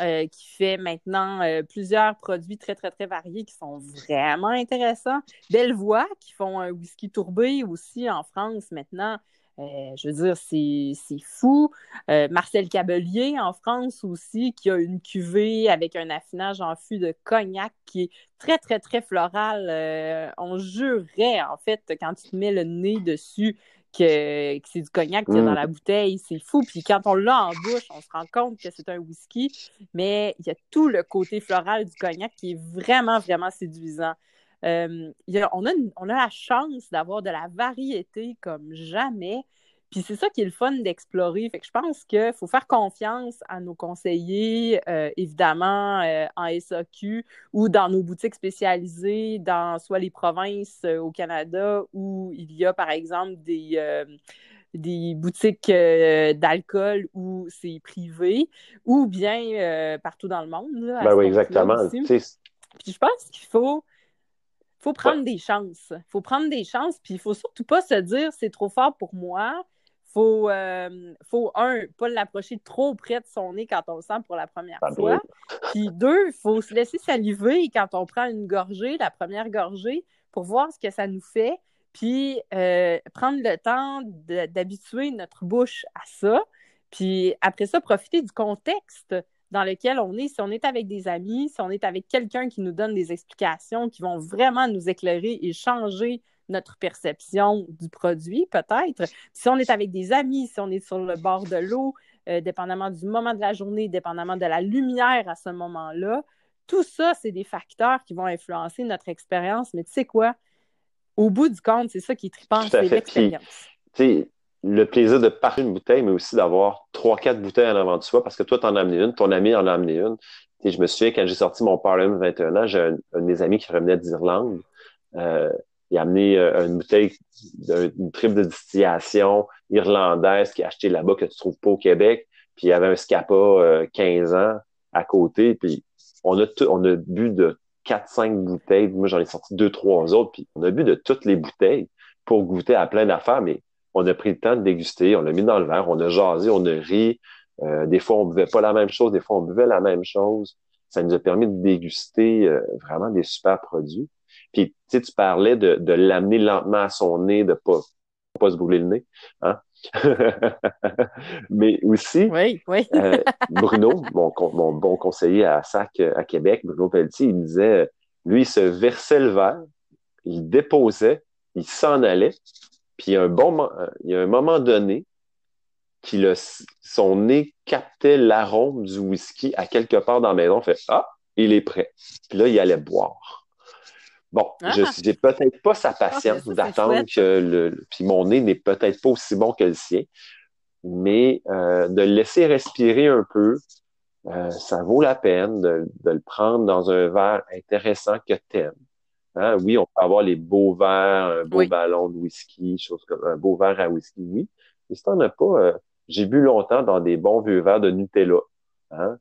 [0.02, 5.20] Euh, qui fait maintenant euh, plusieurs produits très, très, très variés qui sont vraiment intéressants.
[5.52, 9.20] Bellevoix, qui font un whisky tourbé aussi en France maintenant.
[9.60, 11.70] Euh, je veux dire, c'est fou.
[12.08, 17.14] Marcel Cabelier en France aussi, qui a une cuvée avec un affinage en fût de
[17.24, 18.10] cognac qui est
[18.40, 20.34] très, très, très floral.
[20.40, 23.56] on jurerait, en fait, quand tu te mets le nez dessus,
[23.96, 25.56] que, c'est du cognac qu'il y a dans mm.
[25.56, 26.18] la bouteille.
[26.18, 26.64] C'est fou.
[26.64, 29.52] Puis quand on l'a en bouche, on se rend compte que c'est un whisky,
[29.94, 34.14] mais il y a tout le côté floral du cognac qui est vraiment, vraiment séduisant.
[34.66, 35.12] Euh,
[35.52, 39.44] on, a, on a la chance d'avoir de la variété comme jamais.
[39.94, 41.48] Puis c'est ça qui est le fun d'explorer.
[41.52, 46.48] Fait que je pense qu'il faut faire confiance à nos conseillers, euh, évidemment, euh, en
[46.48, 47.24] SAQ
[47.54, 52.66] ou dans nos boutiques spécialisées, dans soit les provinces euh, au Canada où il y
[52.66, 54.04] a, par exemple, des,
[54.74, 58.50] des boutiques d'alcool où c'est privé,
[58.86, 60.72] ou bien partout dans le monde.
[61.04, 61.88] ben oui, exactement.
[61.90, 63.84] Puis je pense qu'il faut
[64.80, 65.92] faut prendre des chances.
[65.92, 68.98] Il faut prendre des chances, puis il faut surtout pas se dire c'est trop fort
[68.98, 69.64] pour moi
[70.14, 74.22] faut, euh, faut un, pas l'approcher trop près de son nez quand on le sent
[74.28, 75.20] pour la première fois.
[75.72, 80.06] Puis deux, il faut se laisser saliver quand on prend une gorgée, la première gorgée,
[80.32, 81.58] pour voir ce que ça nous fait.
[81.94, 84.02] Puis euh, prendre le temps
[84.50, 86.42] d'habituer notre bouche à ça.
[86.92, 89.16] Puis après ça, profiter du contexte
[89.52, 90.28] dans lequel on est.
[90.28, 93.12] Si on est avec des amis, si on est avec quelqu'un qui nous donne des
[93.12, 99.04] explications qui vont vraiment nous éclairer et changer notre perception du produit, peut-être.
[99.32, 101.94] Si on est avec des amis, si on est sur le bord de l'eau,
[102.30, 106.24] euh, dépendamment du moment de la journée, dépendamment de la lumière à ce moment-là,
[106.68, 109.74] tout ça, c'est des facteurs qui vont influencer notre expérience.
[109.74, 110.36] Mais tu sais quoi?
[111.18, 113.68] Au bout du compte, c'est ça qui est trippant, c'est l'expérience.
[114.66, 118.04] Le plaisir de partir une bouteille, mais aussi d'avoir trois, quatre bouteilles en avant de
[118.04, 120.16] soi, parce que toi, tu en as amené une, ton ami en a amené une.
[120.64, 123.58] je me souviens, quand j'ai sorti mon Parliament 21 ans, j'ai un, de mes amis
[123.58, 124.62] qui revenait d'Irlande.
[125.16, 125.52] Euh,
[125.94, 127.16] il a amené euh, une bouteille,
[127.70, 132.28] une triple de distillation irlandaise qui a acheté là-bas que tu trouves pas au Québec.
[132.56, 134.58] Puis il y avait un Scapa 15 euh, ans
[134.92, 135.54] à côté.
[135.54, 135.86] Puis
[136.24, 138.88] on a, on a bu de 4-5 bouteilles.
[138.88, 140.32] Moi, j'en ai sorti deux, trois autres.
[140.32, 141.88] Puis on a bu de toutes les bouteilles
[142.26, 143.44] pour goûter à plein d'affaires.
[143.44, 143.62] Mais
[143.94, 145.16] on a pris le temps de déguster.
[145.16, 145.88] On l'a mis dans le verre.
[145.90, 147.20] On a jasé, on a ri.
[147.62, 149.12] Euh, des fois, on buvait pas la même chose.
[149.12, 150.58] Des fois, on buvait la même chose.
[150.90, 152.50] Ça nous a permis de déguster
[152.82, 154.10] vraiment des super produits.
[154.54, 157.80] Puis, tu tu parlais de, de l'amener lentement à son nez, de pas,
[158.40, 159.06] pas se brûler le nez.
[159.42, 159.60] Hein?
[161.50, 162.88] Mais aussi, oui, oui.
[162.94, 167.90] euh, Bruno, mon, mon, bon conseiller à SAC à Québec, Bruno Pelletier, il disait,
[168.26, 169.62] lui, il se versait le verre,
[170.26, 171.24] il déposait,
[171.56, 172.34] il s'en allait,
[172.98, 173.70] puis il y a un bon,
[174.04, 175.06] il y a un moment donné,
[176.04, 176.32] qu'il
[176.82, 181.54] son nez captait l'arôme du whisky à quelque part dans la maison, fait ah, il
[181.54, 181.92] est prêt.
[182.30, 183.43] Puis là, il allait boire.
[184.34, 185.32] Bon, je n'ai ah!
[185.34, 187.86] peut-être pas sa ah, patience d'attendre que le.
[187.92, 190.02] Puis mon nez n'est peut-être pas aussi bon que le sien,
[190.84, 193.60] mais euh, de le laisser respirer un peu,
[194.26, 198.74] euh, ça vaut la peine de, le prendre dans un verre intéressant que t'aimes.
[199.36, 199.58] Hein?
[199.64, 203.38] Oui, on peut avoir les beaux verres, un beau ballon de whisky, chose comme un
[203.38, 204.48] beau verre à whisky, oui.
[204.90, 205.74] Mais si t'en as pas, euh,
[206.08, 208.40] j'ai bu longtemps dans des bons vieux verres de Nutella.
[208.90, 209.18] Hein?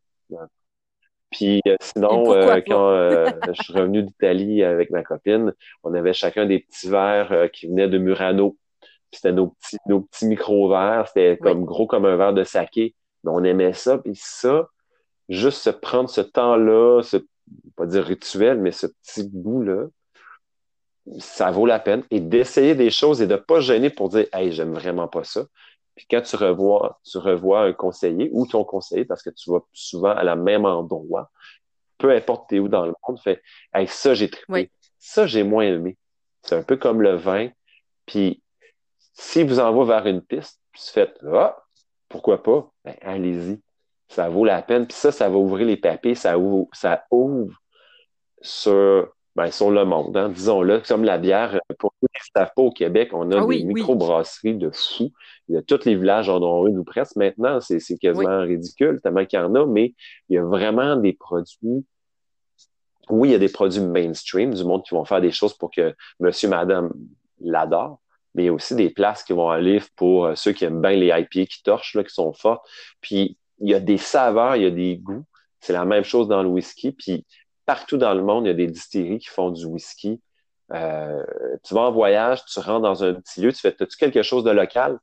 [1.33, 5.53] Puis euh, sinon, euh, quand euh, je suis revenu d'Italie avec ma copine,
[5.83, 8.57] on avait chacun des petits verres qui venaient de Murano.
[9.11, 11.09] Puis c'était nos petits, nos petits micro-verres.
[11.09, 12.95] C'était comme gros comme un verre de saké.
[13.25, 13.99] Mais on aimait ça.
[13.99, 14.69] Puis ça,
[15.29, 17.17] juste se prendre ce temps-là, ce,
[17.77, 19.87] pas dire rituel, mais ce petit goût-là,
[21.19, 22.05] ça vaut la peine.
[22.11, 25.45] Et d'essayer des choses et de pas gêner pour dire Hey, j'aime vraiment pas ça.
[25.95, 29.61] Puis quand tu revois, tu revois un conseiller ou ton conseiller, parce que tu vas
[29.73, 31.31] souvent à la même endroit,
[31.99, 33.43] peu importe t'es où dans le monde, fait
[33.75, 35.97] hey, ça j'ai trippé, ça j'ai moins aimé.
[36.43, 37.51] C'est un peu comme le vin.
[38.07, 38.43] Puis
[39.15, 41.57] si vous envoie vers une piste, puis tu faites ah
[42.09, 43.61] pourquoi pas, ben, allez-y,
[44.09, 44.87] ça vaut la peine.
[44.87, 47.55] Puis ça, ça va ouvrir les papiers, ça ouvre, ça ouvre
[48.41, 51.59] sur ben, sur le monde, hein, disons-le, comme la bière.
[51.79, 53.75] Pour ceux qui ne savent pas, au Québec, on a Ah des oui, oui.
[53.75, 55.11] microbrasseries de fous.
[55.49, 57.17] Il y a tous les villages en ont une ou presque.
[57.17, 57.99] Maintenant, c'est Oui.
[57.99, 59.95] quasiment ridicule, tellement qu'il y en a, mais
[60.29, 61.85] il y a vraiment des produits.
[63.11, 65.71] Oui, il y a des produits mainstream, du monde qui vont faire des choses pour
[65.71, 66.93] que monsieur, madame
[67.41, 68.01] l'adore,
[68.35, 70.81] mais il y a aussi des places qui vont aller pour euh, ceux qui aiment
[70.81, 72.63] bien les IPA qui torchent, là, qui sont forts.
[73.01, 75.25] Puis, il y a des saveurs, il y a des goûts.
[75.61, 76.93] C'est la même chose dans le whisky.
[76.93, 77.27] Puis,
[77.67, 80.21] partout dans le monde, il y a des distilleries qui font du whisky.
[80.73, 81.25] Euh,
[81.65, 84.45] tu vas en voyage, tu rentres dans un petit lieu, tu fais, as-tu quelque chose
[84.45, 84.99] de local?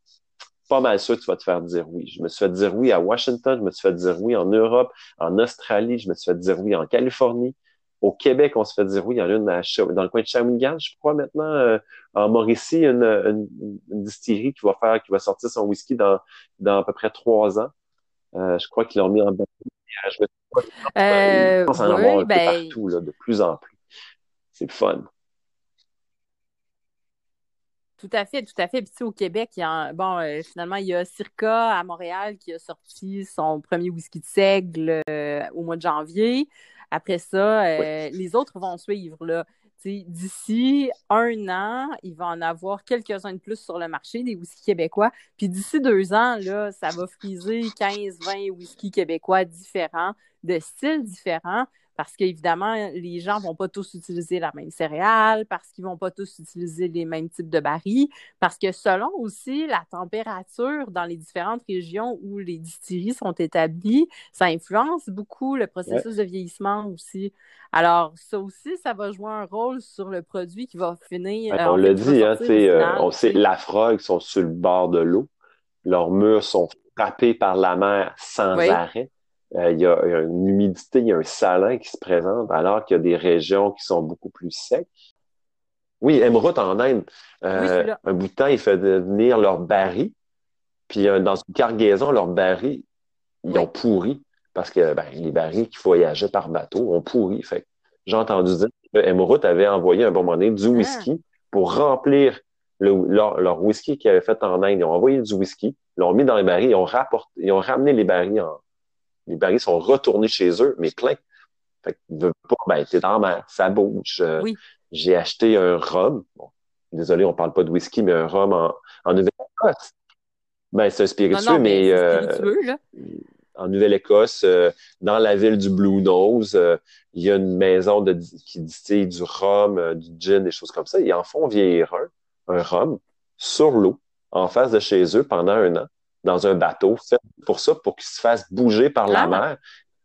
[0.68, 2.08] Pas mal sûr que tu vas te faire dire oui.
[2.08, 4.46] Je me suis fait dire oui à Washington, je me suis fait dire oui en
[4.46, 7.56] Europe, en Australie, je me suis fait dire oui en Californie.
[8.02, 9.16] Au Québec, on se fait dire oui.
[9.16, 9.62] Il y en a une à
[9.94, 11.44] dans le coin de Shawinigan, je crois maintenant.
[11.44, 11.80] euh,
[12.14, 13.48] en Mauricie, une, une,
[13.92, 16.20] une distillerie qui va faire, qui va sortir son whisky dans,
[16.60, 17.70] dans à peu près trois ans.
[18.36, 19.46] Euh, je crois qu'ils l'ont mis en bas.
[20.98, 23.78] Euh, en avoir un oui, peu ben, partout, là, de plus en plus.
[24.52, 25.04] C'est fun.
[27.98, 28.82] tout à fait, tout à fait.
[28.82, 31.78] Puis, tu au Québec, il y a, un- bon, euh, finalement, il y a Circa
[31.78, 36.48] à Montréal qui a sorti son premier whisky de seigle euh, au mois de janvier.
[36.92, 38.12] Après ça, Oui.
[38.12, 39.46] les autres vont suivre, là.
[39.86, 44.66] D'ici un an, il va en avoir quelques-uns de plus sur le marché, des whiskies
[44.66, 45.10] québécois.
[45.38, 50.14] Puis d'ici deux ans, là, ça va friser 15-20 whiskies québécois différents,
[50.44, 51.66] de styles différents,
[51.96, 56.12] parce qu'évidemment, les gens vont pas tous utiliser la même céréale, parce qu'ils vont pas
[56.12, 58.08] tous utiliser les mêmes types de barils,
[58.40, 64.08] parce que selon aussi la température dans les différentes régions où les distilleries sont établies,
[64.32, 66.04] ça influence beaucoup le Ouais.
[66.04, 67.34] processus de vieillissement aussi.
[67.72, 71.60] Alors, ça aussi, ça va jouer un rôle sur le produit qui va finir, Ouais,
[71.60, 72.38] euh, on va dit, hein,
[72.68, 75.28] euh, on sait, la Frog sont sur le bord de l'eau.
[75.86, 79.12] Leurs murs sont frappés par la mer sans Oui, arrêt.
[79.56, 82.86] Euh, il y a, une humidité, il y a un salin qui se présente, alors
[82.86, 84.88] qu'il y a des régions qui sont beaucoup plus secs.
[86.02, 87.04] Oui, Emeraude en Inde,
[87.44, 90.12] euh, un bout de temps, ils faisaient venir leurs barils,
[90.88, 92.84] puis euh, dans une cargaison, leurs barils,
[93.44, 94.22] ils ont pourri,
[94.54, 97.42] parce que ben, les barils qui voyageaient par bateau ont pourri.
[97.44, 97.66] Fait
[98.06, 101.22] j'ai entendu dire que Emeraude avait envoyé un bon moment donné du Ah, whisky
[101.52, 102.40] pour remplir
[102.80, 104.80] le- leur, leur whisky qu'ils avaient fait en Inde.
[104.80, 107.60] Ils ont envoyé du whisky, l'ont mis dans les barils, ils ont rapporté, ils ont
[107.60, 108.60] ramené les barils en,
[109.30, 111.16] les barils sont retournés chez eux, mais pleins.
[111.84, 114.18] Fait que, veux pas, ben, t'es dans la mer, ça bouge.
[114.20, 114.58] Euh, oui.
[114.92, 116.26] j'ai acheté un rhum.
[116.36, 116.50] Bon,
[116.92, 118.74] désolé, on parle pas de whisky, mais un rhum en,
[119.06, 119.92] en Nouvelle-Écosse.
[120.74, 122.78] Ben, c'est un spiritueux, non, mais mais c'est euh, spiritueux, là.
[123.56, 124.72] en Nouvelle-Écosse, euh,
[125.02, 126.78] dans la ville du Blue Nose, euh,
[127.14, 128.14] il y a une maison de,
[128.46, 131.00] qui distille du rhum, euh, du gin, des choses comme ça.
[131.00, 133.00] Ils en font vieillir un, un rhum,
[133.38, 134.00] sur l'eau,
[134.32, 135.86] en face de chez eux pendant un an,
[136.24, 139.58] dans un bateau, fait pour ça, pour qu'il se fasse bouger par la Ah, mer,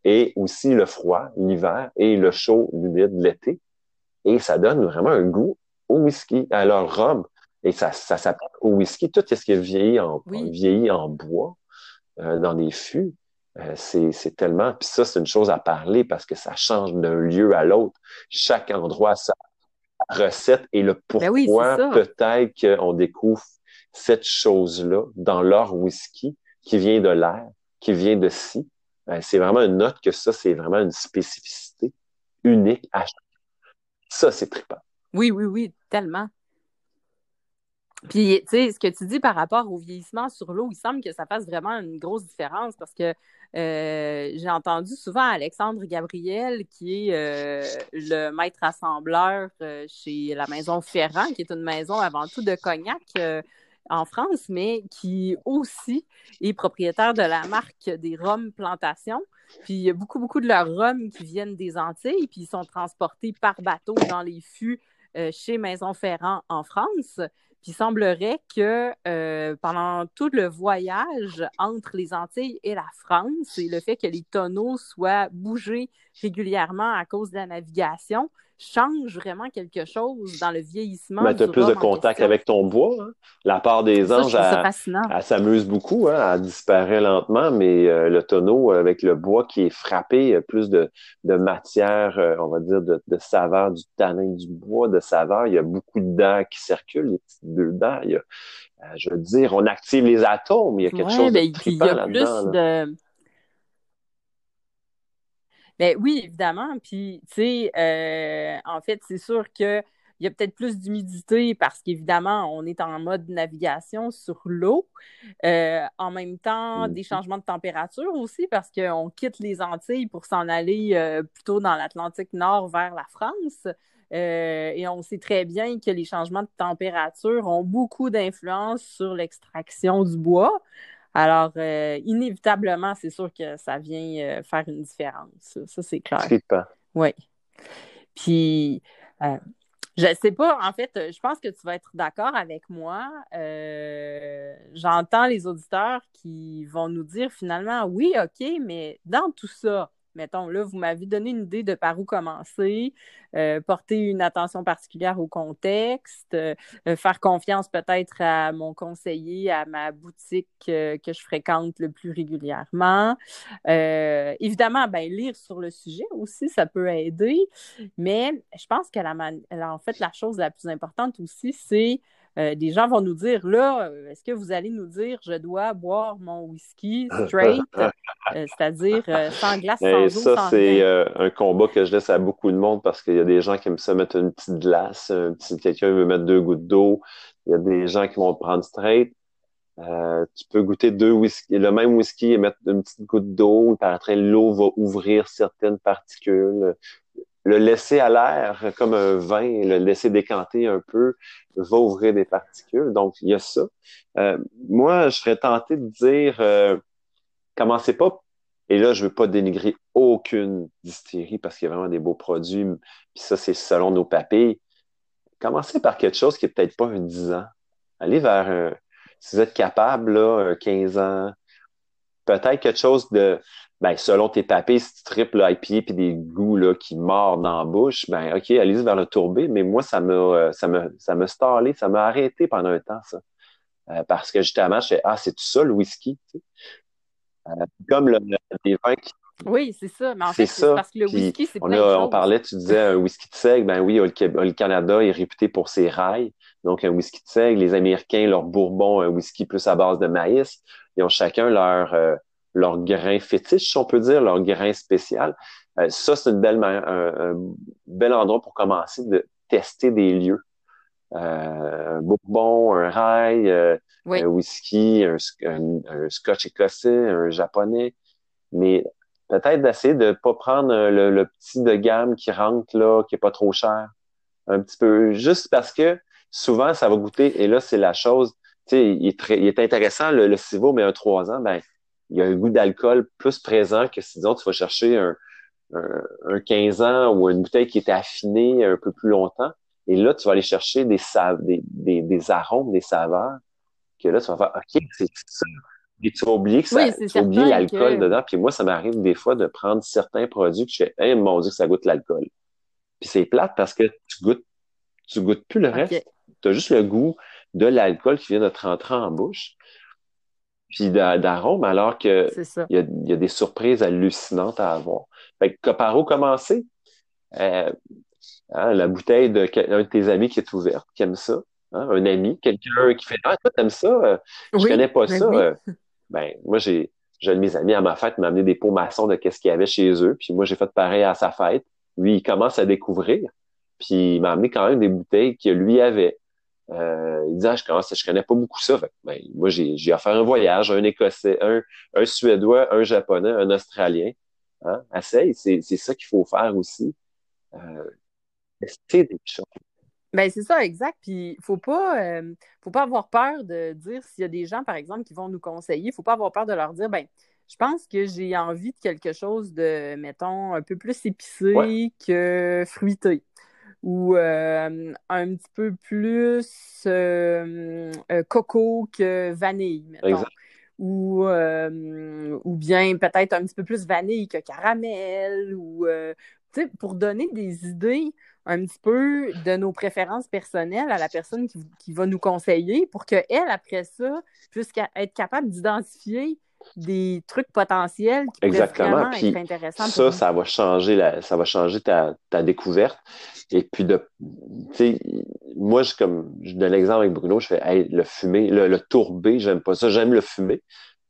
[0.05, 3.61] et aussi le froid, l'hiver, et le chaud, l'humide, l'été.
[4.25, 5.59] Et ça donne vraiment un goût
[5.89, 7.25] au whisky, à leur rhum.
[7.63, 9.11] Et ça, ça s'appelle au whisky.
[9.11, 10.51] Tout ce qui est vieilli en, oui.
[10.51, 11.57] vieilli en bois,
[12.21, 13.15] euh, dans des fûts,
[13.59, 14.75] euh, c'est, c'est tellement...
[14.75, 17.99] Puis ça, c'est une chose à parler parce que ça change d'un lieu à l'autre.
[18.29, 19.33] Chaque endroit a sa
[20.11, 23.43] recette et le Ben oui, pourquoi peut-être qu'on découvre
[23.95, 27.47] cette chose-là dans leur whisky qui vient de l'air,
[27.81, 28.69] qui vient de ci.
[29.09, 31.93] Euh, c'est vraiment une note que ça, c'est vraiment une spécificité
[32.43, 33.15] unique à chaque.
[34.09, 34.79] Ça, c'est trippant.
[35.13, 36.29] Oui, oui, oui, tellement.
[38.09, 41.01] Puis, tu sais, ce que tu dis par rapport au vieillissement sur l'eau, il semble
[41.03, 43.15] que ça fasse vraiment une grosse différence parce que
[43.57, 49.51] euh, j'ai entendu souvent Alexandre Gabriel, qui est euh, le maître assembleur
[49.89, 53.01] chez la Maison Ferrand, qui est une maison avant tout de cognac
[53.91, 56.07] en France, mais qui aussi
[56.41, 59.21] est propriétaire de la marque des rhums Plantation.
[59.65, 62.47] Puis il y a beaucoup, beaucoup de leurs rhums qui viennent des Antilles, puis ils
[62.47, 64.81] sont transportés par bateau dans les fûts
[65.17, 67.21] euh, chez Maison Ferrand en France.
[67.63, 73.59] Puis il semblerait que euh, pendant tout le voyage entre les Antilles et la France,
[73.59, 75.89] et le fait que les tonneaux soient bougés
[76.21, 81.43] régulièrement à cause de la navigation, change vraiment quelque chose dans le vieillissement Mais tu
[81.43, 82.95] as plus de contact avec ton bois.
[83.01, 83.11] Hein?
[83.45, 84.73] La part des Ça, anges, elle,
[85.11, 86.35] elle s'amuse beaucoup, hein?
[86.35, 90.71] Elle disparaît lentement, mais euh, le tonneau avec le bois qui est frappé, euh, plus
[90.71, 90.91] de,
[91.25, 95.47] de matière, euh, on va dire, de, de saveur, du tanin du bois, de saveur.
[95.47, 98.01] Il y a beaucoup d'air qui circulent, les petites bulles d'air.
[98.05, 98.21] Il y a,
[98.85, 100.81] euh, je veux dire, on active les atomes.
[100.81, 102.53] Il y a quelque Ouais, chose de ben, il y trippant a plus là-dedans.
[102.53, 102.87] là.
[102.87, 102.95] de.
[105.79, 106.79] Ben oui, évidemment.
[106.83, 109.83] Puis, tu sais, euh, en fait, c'est sûr que
[110.21, 114.89] il y a peut-être plus d'humidité parce qu'évidemment, on est en mode navigation sur l'eau.
[115.45, 117.05] Euh, en même temps, des Mhm.
[117.05, 121.75] changements de température aussi parce qu'on quitte les Antilles pour s'en aller euh, plutôt dans
[121.77, 123.67] l'Atlantique Nord vers la France.
[124.13, 129.15] Euh, et on sait très bien que les changements de température ont beaucoup d'influence sur
[129.15, 130.63] l'extraction du bois.
[131.15, 135.59] Alors, euh, inévitablement, c'est sûr que ça vient faire une différence.
[135.67, 136.21] Ça, c'est clair.
[136.95, 137.15] Oui.
[138.17, 138.83] Puis,
[139.97, 143.13] je sais pas, en fait, je pense que tu vas être d'accord avec moi.
[143.33, 149.93] Euh, j'entends les auditeurs qui vont nous dire finalement, oui, OK, mais dans tout ça,
[150.15, 152.95] mettons, là, vous m'avez donné une idée de par où commencer,
[153.37, 156.55] euh, porter une attention particulière au contexte, euh,
[156.97, 163.17] faire confiance peut-être à mon conseiller, à ma boutique que je fréquente le plus régulièrement.
[163.69, 167.39] Euh, évidemment, ben, lire sur le sujet aussi, ça peut aider,
[167.99, 169.15] mais je pense que la,
[169.73, 172.01] en fait, la chose la plus importante aussi, c'est
[172.37, 175.35] euh, des gens vont nous dire là, euh, est-ce que vous allez nous dire je
[175.35, 177.91] dois boire mon whisky straight, euh,
[178.49, 182.57] c'est-à-dire sans glace, sans eau, ça, c'est un combat que je laisse à beaucoup de
[182.57, 185.35] monde parce qu'il y a des gens qui aiment ça mettre une petite glace, un
[185.35, 187.03] petit quelqu'un veut mettre deux gouttes d'eau,
[187.47, 189.15] il y a des gens qui vont prendre straight.
[189.79, 193.95] tu peux goûter deux whisky, le même whisky et mettre une petite goutte d'eau, par
[193.95, 196.75] après l'eau va ouvrir certaines particules
[197.45, 201.15] le laisser à l'air comme un vin, le laisser décanter un peu,
[201.57, 202.93] va ouvrir des particules.
[202.93, 203.63] Donc, il y a ça.
[204.19, 204.39] Euh,
[204.69, 206.79] moi, je serais tenté de dire, euh,
[207.55, 208.23] commencez pas,
[208.71, 212.15] et là, je veux pas dénigrer aucune distillerie parce qu'il y a vraiment des beaux
[212.15, 214.59] produits, puis ça, c'est selon nos papilles.
[215.39, 217.45] Commencez par quelque chose qui est peut-être pas un 10 ans.
[218.01, 218.75] Allez vers un,
[219.21, 221.33] si vous êtes capable, là, un 15 ans,
[222.25, 223.41] peut-être quelque chose de
[223.81, 227.59] ben, selon tes papiers, si tu triples l'IPA puis des goûts là, qui mordent dans
[227.59, 230.95] la bouche, ben OK, allez-y vers le tourbé, mais moi, ça m'a euh, ça me
[230.99, 233.21] ça m'a stallé, ça m'a arrêté pendant un temps, ça.
[233.91, 236.45] Euh, parce que justement, je fais Ah, c'est tout ça le whisky, tu sais?
[237.49, 238.19] Euh, comme le,
[238.65, 239.13] des vins qui
[239.45, 240.15] oui, c'est ça.
[240.15, 242.95] Mais en fait, c'est parce que le whisky, c'est on, on parlait, tu disais un
[242.95, 243.67] whisky de seigle.
[243.67, 246.33] Ben oui, le, Canada est réputé pour ses rails.
[246.63, 247.61] Donc, un whisky de seigle.
[247.61, 250.63] Les Américains, leur bourbon, un whisky plus à base de maïs.
[250.97, 251.95] Ils ont chacun leur,
[252.55, 255.37] leur grain fétiche, si on peut dire, leur grain spécial.
[255.79, 257.35] Euh, ça, c'est une belle un,
[257.87, 260.41] bel endroit pour commencer de tester des lieux.
[261.15, 263.77] Euh, un bourbon, un rail, euh,
[264.07, 267.95] un whisky, un, scotch écossais, un japonais.
[268.53, 268.85] Mais
[269.29, 273.33] peut-être d'essayer de pas prendre le, petit de gamme qui rentre là, qui est pas
[273.33, 273.89] trop cher.
[274.47, 275.99] Un petit peu, juste parce que
[276.31, 278.35] souvent, ça va goûter, et là, c'est la chose,
[278.67, 281.61] tu sais, il, il, est intéressant, le, le Civo, mais un 3 ans, ben,
[282.11, 285.17] il y a un goût d'alcool plus présent que si, disons, tu vas chercher un,
[285.75, 289.53] un, 15 ans ou une bouteille qui était affinée un peu plus longtemps.
[289.87, 290.99] Et là, tu vas aller chercher des,
[291.41, 293.39] des, des, des, arômes, des saveurs,
[294.03, 295.47] que là, tu vas faire, OK, c'est ça.
[296.03, 298.23] Et tu vas oublier que ça, tu vas oublier l'alcool dedans.
[298.27, 301.41] Puis moi, ça m'arrive des fois de prendre certains produits que je fais, hey, mon
[301.41, 302.27] Dieu, que ça goûte l'alcool.
[303.01, 304.45] Puis c'est plate parce que tu goûtes,
[305.09, 306.05] tu goûtes plus le reste.
[306.41, 307.17] Tu as juste le goût
[307.55, 309.57] de l'alcool qui vient de te rentrer en bouche
[310.69, 312.31] puis d'arômes, alors que
[312.69, 315.05] il y a, y a, des surprises hallucinantes à avoir.
[315.39, 316.67] Fait que par où commencer?
[317.39, 317.73] Euh,
[318.53, 321.43] hein, la bouteille de de tes amis qui est ouverte, qui aime ça.
[321.73, 323.89] Hein, un ami, quelqu'un qui fait Ah, toi, t'aimes ça?
[323.89, 324.19] Euh,
[324.53, 325.25] je connais pas ben ça.
[325.27, 325.55] Euh,
[326.11, 326.91] ben, moi, j'ai
[327.21, 329.49] j'ai de mes amis à ma fête m'a amené des pots maçons de qu'est-ce qu'il
[329.49, 330.17] y avait chez eux.
[330.19, 331.65] Puis moi, j'ai fait pareil à sa fête.
[331.97, 333.29] Lui, il commence à découvrir.
[333.79, 336.19] Puis il m'a amené quand même des bouteilles que lui avait.
[336.71, 338.81] Euh, il dit ah, je commence, je connais pas beaucoup ça.
[339.05, 341.63] ben, moi, j'ai, offert un voyage, un Écossais, un,
[341.95, 344.13] un Suédois, un Japonais, un Australien.
[344.65, 344.83] Hein?
[344.95, 346.95] Essaye, c'est, ça qu'il faut faire aussi.
[347.55, 347.85] Euh,
[348.61, 349.45] des choses?
[350.13, 350.97] Ben c'est ça, exact.
[351.03, 354.63] Puis faut pas, euh, faut pas avoir peur de dire s'il y a des gens,
[354.65, 357.07] par exemple, qui vont nous conseiller, faut pas avoir peur de leur dire, ben
[357.49, 362.65] je pense que j'ai envie de quelque chose de, mettons, un peu plus épicé que
[362.67, 363.23] fruité
[363.85, 370.25] ou euh, un petit peu plus euh, euh, coco que vanille, mettons.
[370.79, 375.87] Ou, ou bien peut-être un petit peu plus vanille que caramel, ou
[376.81, 378.13] pour donner des idées
[378.47, 382.87] un petit peu de nos préférences personnelles à la personne qui, qui va nous conseiller
[382.87, 386.39] pour qu'elle, après ça, puisse être capable d'identifier
[386.77, 389.11] des trucs potentiels qui Exactement.
[389.11, 389.87] Puis être intéressants.
[389.87, 392.99] Ça, ça va changer la, ça va changer ta, ta découverte.
[393.51, 394.09] Et puis de,
[394.73, 394.99] tu sais,
[395.57, 398.81] moi, je, comme, je donne l'exemple avec Bruno, je fais, hey, le fumé, le, le
[398.81, 400.63] tourbé, j'aime pas ça, j'aime le fumé.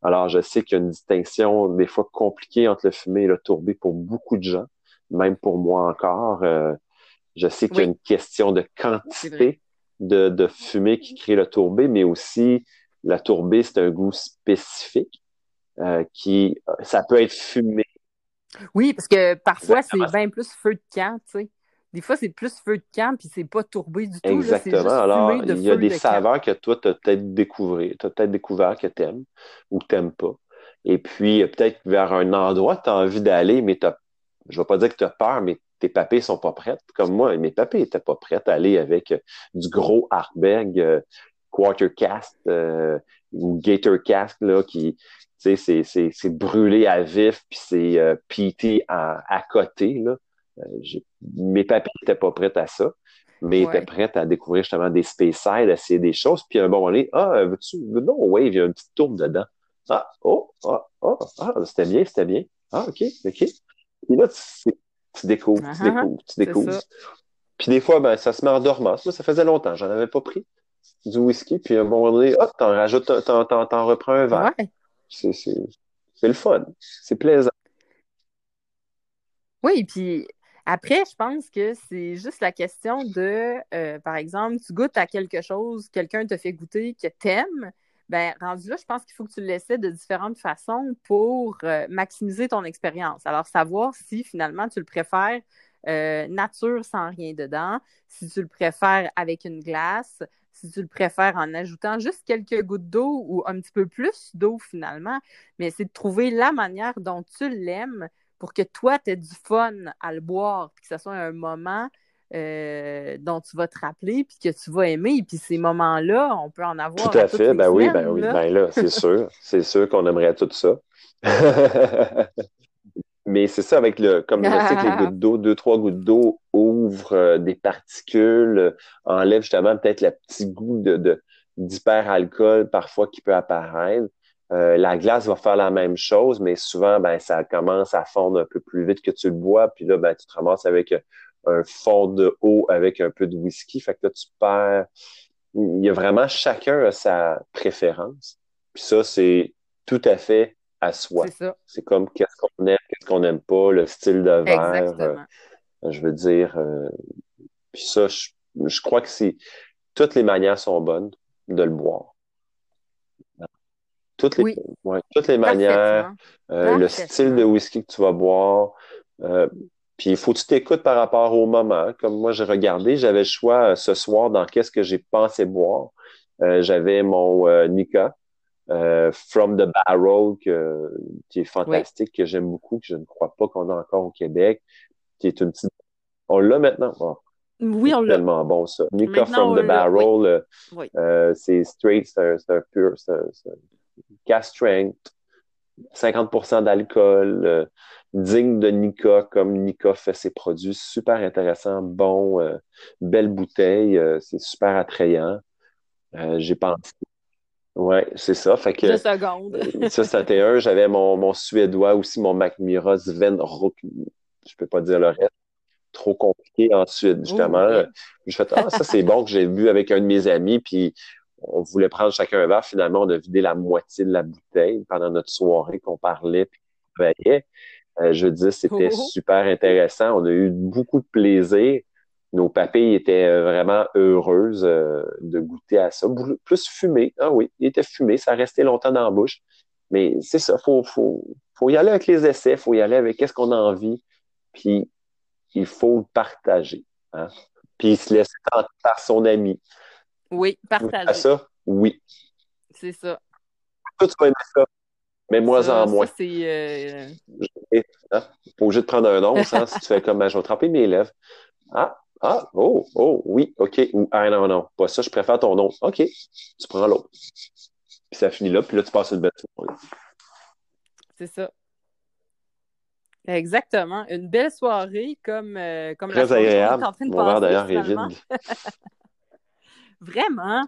[0.02, 3.26] Alors, je sais qu'il y a une distinction des fois compliquée entre le fumé et
[3.26, 4.66] le tourbé pour beaucoup de gens,
[5.10, 6.42] même pour moi encore.
[6.42, 6.74] Euh,
[7.36, 9.60] je sais qu'il y a une question de quantité
[10.00, 12.64] de, de fumée qui crée le tourbé, mais aussi
[13.02, 15.23] la tourbée, c'est un goût spécifique.
[15.80, 17.84] Euh, qui, ça peut être fumé.
[18.74, 21.50] Oui, parce que parfois, c'est bien plus feu de camp, tu sais.
[21.92, 24.30] des fois, c'est plus feu de camp, puis c'est pas tourbé du tout.
[24.30, 24.90] Exactement.
[24.90, 28.30] Alors, il y a des saveurs que toi, tu as peut-être découvert, tu as peut-être
[28.30, 29.24] découvert que tu aimes
[29.70, 30.34] ou que tu n'aimes pas.
[30.84, 33.86] Et puis, peut-être vers un endroit que tu as envie d'aller, mais tu
[34.50, 36.82] je ne vais pas dire que tu as peur, mais tes papés sont pas prêtes.
[36.94, 39.18] Comme moi, mes papés étaient pas prêts à aller avec euh,
[39.54, 41.02] du gros Hartberg
[41.58, 42.98] euh, Quarter Cast euh,
[43.32, 44.96] ou Gator Cast, là, qui,
[45.40, 48.16] tu sais, c'est brûlé à vif, puis c'est euh,
[48.88, 50.16] à, à, côté, là.
[51.36, 52.92] mes papés n'étaient pas prêts à ça,
[53.42, 56.44] mais ils étaient prêts à découvrir justement des space side, à essayer des choses.
[56.48, 59.16] Puis à un moment donné, ah, veux-tu, non, Wave, il y a une petite tourne
[59.16, 59.44] dedans.
[59.90, 62.42] Ah, oh, ah, oh, ah, c'était bien, c'était bien.
[62.72, 63.42] Ah, OK, OK.
[63.42, 64.72] Et là, tu,
[65.12, 65.94] tu découvres, tu uh-huh.
[65.94, 66.80] découvres, tu découvres.
[67.58, 69.08] Puis des fois, ben, ça se met en dormance.
[69.08, 70.46] ça faisait longtemps, j'en avais pas pris
[71.06, 74.26] du whisky, puis à un moment donné, hop, t'en rajoutes, t'en, t'en, t'en reprends un
[74.26, 74.52] verre.
[74.58, 74.68] Ouais.
[75.08, 75.54] C'est, c'est,
[76.14, 76.64] c'est le fun.
[76.78, 77.50] C'est plaisant.
[79.62, 80.26] Oui, puis
[80.66, 85.06] après, je pense que c'est juste la question de, euh, par exemple, tu goûtes à
[85.06, 87.72] quelque chose, quelqu'un te fait goûter que t'aimes,
[88.08, 91.56] ben rendu là, je pense qu'il faut que tu le laisses de différentes façons pour
[91.64, 93.22] euh, maximiser ton expérience.
[93.24, 95.40] Alors, savoir si finalement tu le préfères
[95.86, 97.78] euh, nature sans rien dedans,
[98.08, 100.22] si tu le préfères avec une glace,
[100.54, 104.30] si tu le préfères en ajoutant juste quelques gouttes d'eau ou un petit peu plus
[104.34, 105.18] d'eau finalement,
[105.58, 109.34] mais c'est de trouver la manière dont tu l'aimes pour que toi, tu aies du
[109.44, 111.88] fun à le boire, que ce soit un moment
[112.34, 115.24] euh, dont tu vas te rappeler puis que tu vas aimer.
[115.26, 117.10] Puis ces moments-là, on peut en avoir.
[117.10, 117.54] Tout à, fait.
[117.54, 118.20] Ben oui, ben oui.
[118.20, 119.28] Ben là, c'est sûr.
[119.40, 120.76] C'est sûr qu'on aimerait tout ça.
[123.26, 126.00] Mais c'est ça avec le, comme je sais que les gouttes d'eau, deux, trois gouttes
[126.00, 128.70] d'eau ouvrent euh, des particules, euh,
[129.04, 131.22] enlèvent justement peut-être le petit goût de,
[131.56, 134.08] d'hyperalcool parfois qui peut apparaître.
[134.50, 138.44] la glace va faire la même chose, mais souvent, ben, ça commence à fondre un
[138.44, 140.92] peu plus vite que tu le bois, puis là, ben, tu te ramasses avec
[141.46, 143.80] un fond de eau avec un peu de whisky.
[143.80, 144.86] Fait que là, tu perds.
[145.54, 148.38] Il y a vraiment chacun a sa préférence.
[148.72, 149.54] Puis ça, c'est
[149.86, 151.26] tout à fait à soi.
[151.66, 154.94] C'est comme qu'est-ce qu'on aime, qu'est-ce qu'on n'aime pas, le style de verre.
[155.00, 156.56] Euh, je veux dire.
[156.56, 156.88] Euh,
[157.72, 159.36] puis ça, je, crois que c'est.
[159.94, 161.10] Toutes les manières sont bonnes
[161.48, 162.14] de le boire.
[164.16, 164.56] Toutes les,
[165.14, 166.14] toutes les manières,
[166.50, 168.72] euh, le style de whisky que tu vas boire,
[169.18, 171.92] puis il faut que tu t'écoutes par rapport au moment.
[171.98, 175.88] Comme moi, j'ai regardé, j'avais le choix ce soir dans qu'est-ce que j'ai pensé boire.
[176.40, 177.46] J'avais mon
[178.70, 180.36] euh, From the Barrel
[181.28, 184.10] qui est fantastique, que j'aime beaucoup, que je ne crois pas qu'on a encore au
[184.10, 184.62] Québec,
[185.18, 185.70] qui est une petite.
[186.28, 187.18] On l'a maintenant.
[187.60, 188.14] oui, on l'a.
[188.14, 188.84] tellement bon ça.
[188.92, 190.44] Nika From the Barrel,
[191.34, 193.12] c'est straight, c'est un, un, pur, c'est
[194.32, 195.12] un, strength,
[195.94, 197.68] 50% d'alcool
[198.14, 200.74] digne de Nika, comme Nika fait ses produits.
[200.74, 202.56] Super intéressant, bon, euh,
[203.00, 205.40] belle bouteille, euh, c'est super attrayant.
[206.14, 206.92] Euh, j'ai pensé.
[207.74, 208.56] Ouais, c'est ça.
[208.56, 209.58] Fait que, Deux secondes.
[209.90, 210.58] ça, c'était un.
[210.58, 213.74] J'avais mon, mon suédois aussi, mon Macmira Sven Rock.
[214.46, 215.30] Je peux pas dire le reste.
[215.92, 217.84] Trop compliqué ensuite, justement.
[218.26, 220.92] Je fais, ah, ça, c'est bon que j'ai vu avec un de mes amis, puis
[221.38, 222.64] on voulait prendre chacun un verre.
[222.64, 226.60] Finalement, on a vidé la moitié de la bouteille pendant notre soirée qu'on parlait, puis
[226.62, 227.46] on travaillait.
[228.00, 229.08] Euh, je dire, c'était oh.
[229.10, 230.18] super intéressant.
[230.18, 231.80] On a eu beaucoup de plaisir.
[232.34, 236.08] Nos papilles étaient euh, vraiment heureuses euh, de goûter à ça.
[236.44, 237.14] Plus fumé.
[237.20, 238.16] Ah oui, il était fumé.
[238.16, 239.40] Ça restait longtemps dans la bouche.
[239.92, 240.58] Mais c'est ça.
[240.58, 241.24] Faut, faut,
[241.54, 242.52] faut y aller avec les essais.
[242.52, 244.02] Il faut y aller avec qu'est-ce qu'on a envie.
[244.52, 244.90] Puis,
[245.54, 246.84] il faut le partager.
[247.12, 247.28] Hein?
[247.78, 249.60] Puis, se laisser tenter par son ami.
[250.32, 251.08] Oui, partager.
[251.08, 251.46] À ça?
[251.64, 252.02] Oui.
[252.70, 253.20] C'est ça.
[253.96, 254.64] Toi, tu vas aimer ça.
[255.30, 256.06] Mais moins en moins.
[256.06, 257.06] c'est.
[258.10, 258.26] Hein?
[258.58, 260.68] Pas obligé de prendre un once, hein, si tu fais comme, ben, je vais tremper
[260.68, 261.12] mes lèvres.
[261.72, 261.96] Ah,
[262.26, 263.80] ah, oh, oh, oui, OK.
[263.92, 265.68] Ou, ah, non, non, pas ça, je préfère ton nom.
[265.82, 267.10] OK, tu prends l'autre.
[267.12, 269.74] Puis ça finit là, puis là, tu passes une belle soirée.
[271.18, 271.50] C'est ça.
[273.26, 274.06] Exactement.
[274.08, 276.84] Une belle soirée comme, euh, comme Très la agréable.
[276.84, 277.98] En train de Mon verre d'ailleurs est vide.
[280.00, 280.66] Vraiment.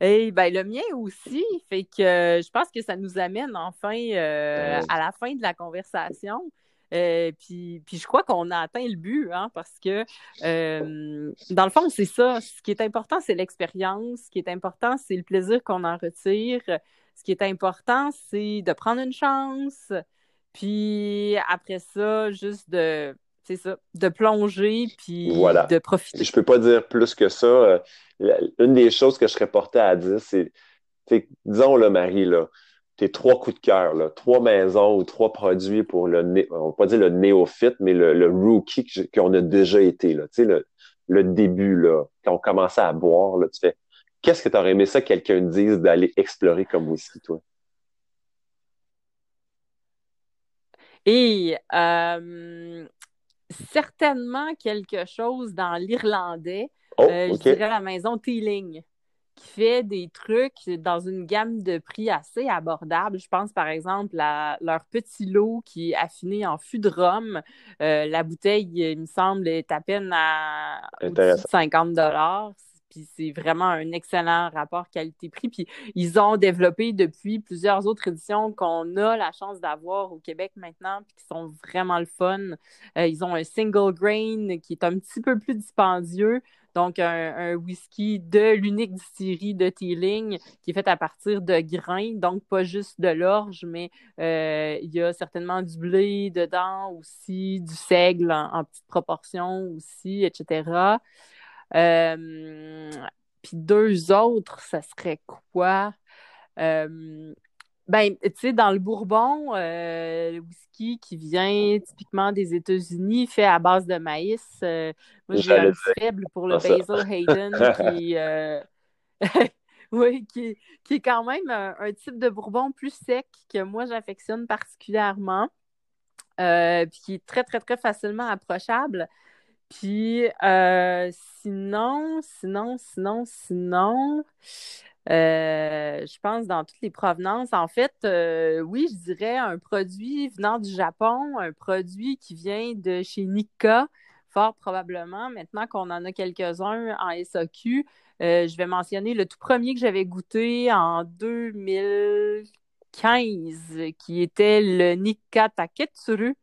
[0.00, 4.80] Et ben, le mien aussi, fait que je pense que ça nous amène enfin euh,
[4.88, 6.50] à la fin de la conversation.
[6.92, 10.04] Euh, puis, puis, je crois qu'on a atteint le but, hein, parce que
[10.42, 12.40] euh, dans le fond, c'est ça.
[12.40, 14.20] Ce qui est important, c'est l'expérience.
[14.24, 16.60] Ce qui est important, c'est le plaisir qu'on en retire.
[17.14, 19.92] Ce qui est important, c'est de prendre une chance.
[20.52, 26.22] Puis après ça, juste de c'est ça, de plonger puis de profiter.
[26.22, 27.46] Je peux pas dire plus que ça.
[27.46, 27.78] Euh,
[28.58, 30.52] une des choses que je serais porté à dire, c'est,
[31.44, 32.48] disons le Marie, là,
[33.02, 36.86] tes trois coups de cœur, trois maisons ou trois produits pour le, on va pas
[36.86, 40.68] dire le néophyte, mais le, rookie qu'on a déjà été, là, tu sais, le,
[41.08, 43.76] le début, là, quand on commençait à boire, là, tu fais,
[44.20, 47.40] qu'est-ce que tu aurais aimé ça quelqu'un dise d'aller explorer comme whisky, toi?
[51.04, 52.86] Et euh,
[53.72, 56.70] certainement quelque chose dans l'irlandais.
[56.98, 58.84] Oh, euh, je dirais la maison Teeling
[59.34, 63.18] qui fait des trucs dans une gamme de prix assez abordable.
[63.18, 67.40] Je pense par exemple à leur petit lot qui est affiné en fût de rhum.
[67.80, 70.82] Euh, la bouteille, il me semble, est à peine à
[71.50, 72.52] 50 dollars.
[72.92, 75.48] Puis c'est vraiment un excellent rapport qualité-prix.
[75.48, 80.52] Puis ils ont développé depuis plusieurs autres éditions qu'on a la chance d'avoir au Québec
[80.56, 82.38] maintenant, puis qui sont vraiment le fun.
[82.98, 86.42] Euh, ils ont un single grain qui est un petit peu plus dispendieux.
[86.74, 92.14] Donc, un, whisky de l'unique distillerie de Teeling qui est fait à partir de grains,
[92.14, 97.60] donc pas juste de l'orge, mais euh, il y a certainement du blé dedans aussi,
[97.60, 100.98] du seigle en, petite proportion aussi, etc.
[101.74, 102.90] Euh,
[103.42, 105.20] puis deux autres, ça serait
[105.52, 105.92] quoi?
[106.58, 107.34] Euh,
[107.88, 113.44] ben, tu sais, dans le Bourbon, euh, le whisky qui vient typiquement des États-Unis, fait
[113.44, 114.60] à base de maïs.
[114.62, 114.92] Euh,
[115.28, 118.16] moi, j'ai un faible pour le Basil Hayden qui,
[119.92, 124.46] oui, qui, qui, est quand même un, type de Bourbon plus sec que moi, j'affectionne
[124.46, 125.48] particulièrement.
[126.36, 129.08] puis qui est très, très, très facilement approchable.
[129.78, 130.24] Puis
[131.42, 134.24] sinon, sinon, sinon, sinon,
[135.10, 137.52] euh, je pense dans toutes les provenances.
[137.52, 142.72] En fait, euh, oui, je dirais un produit venant du Japon, un produit qui vient
[142.74, 143.88] de chez Nikka,
[144.30, 145.30] fort probablement.
[145.30, 147.84] Maintenant qu'on en a quelques-uns en SAQ,
[148.22, 154.94] euh, je vais mentionner le tout premier que j'avais goûté en 2015, qui était le
[154.94, 156.36] Nikka Taketsuru.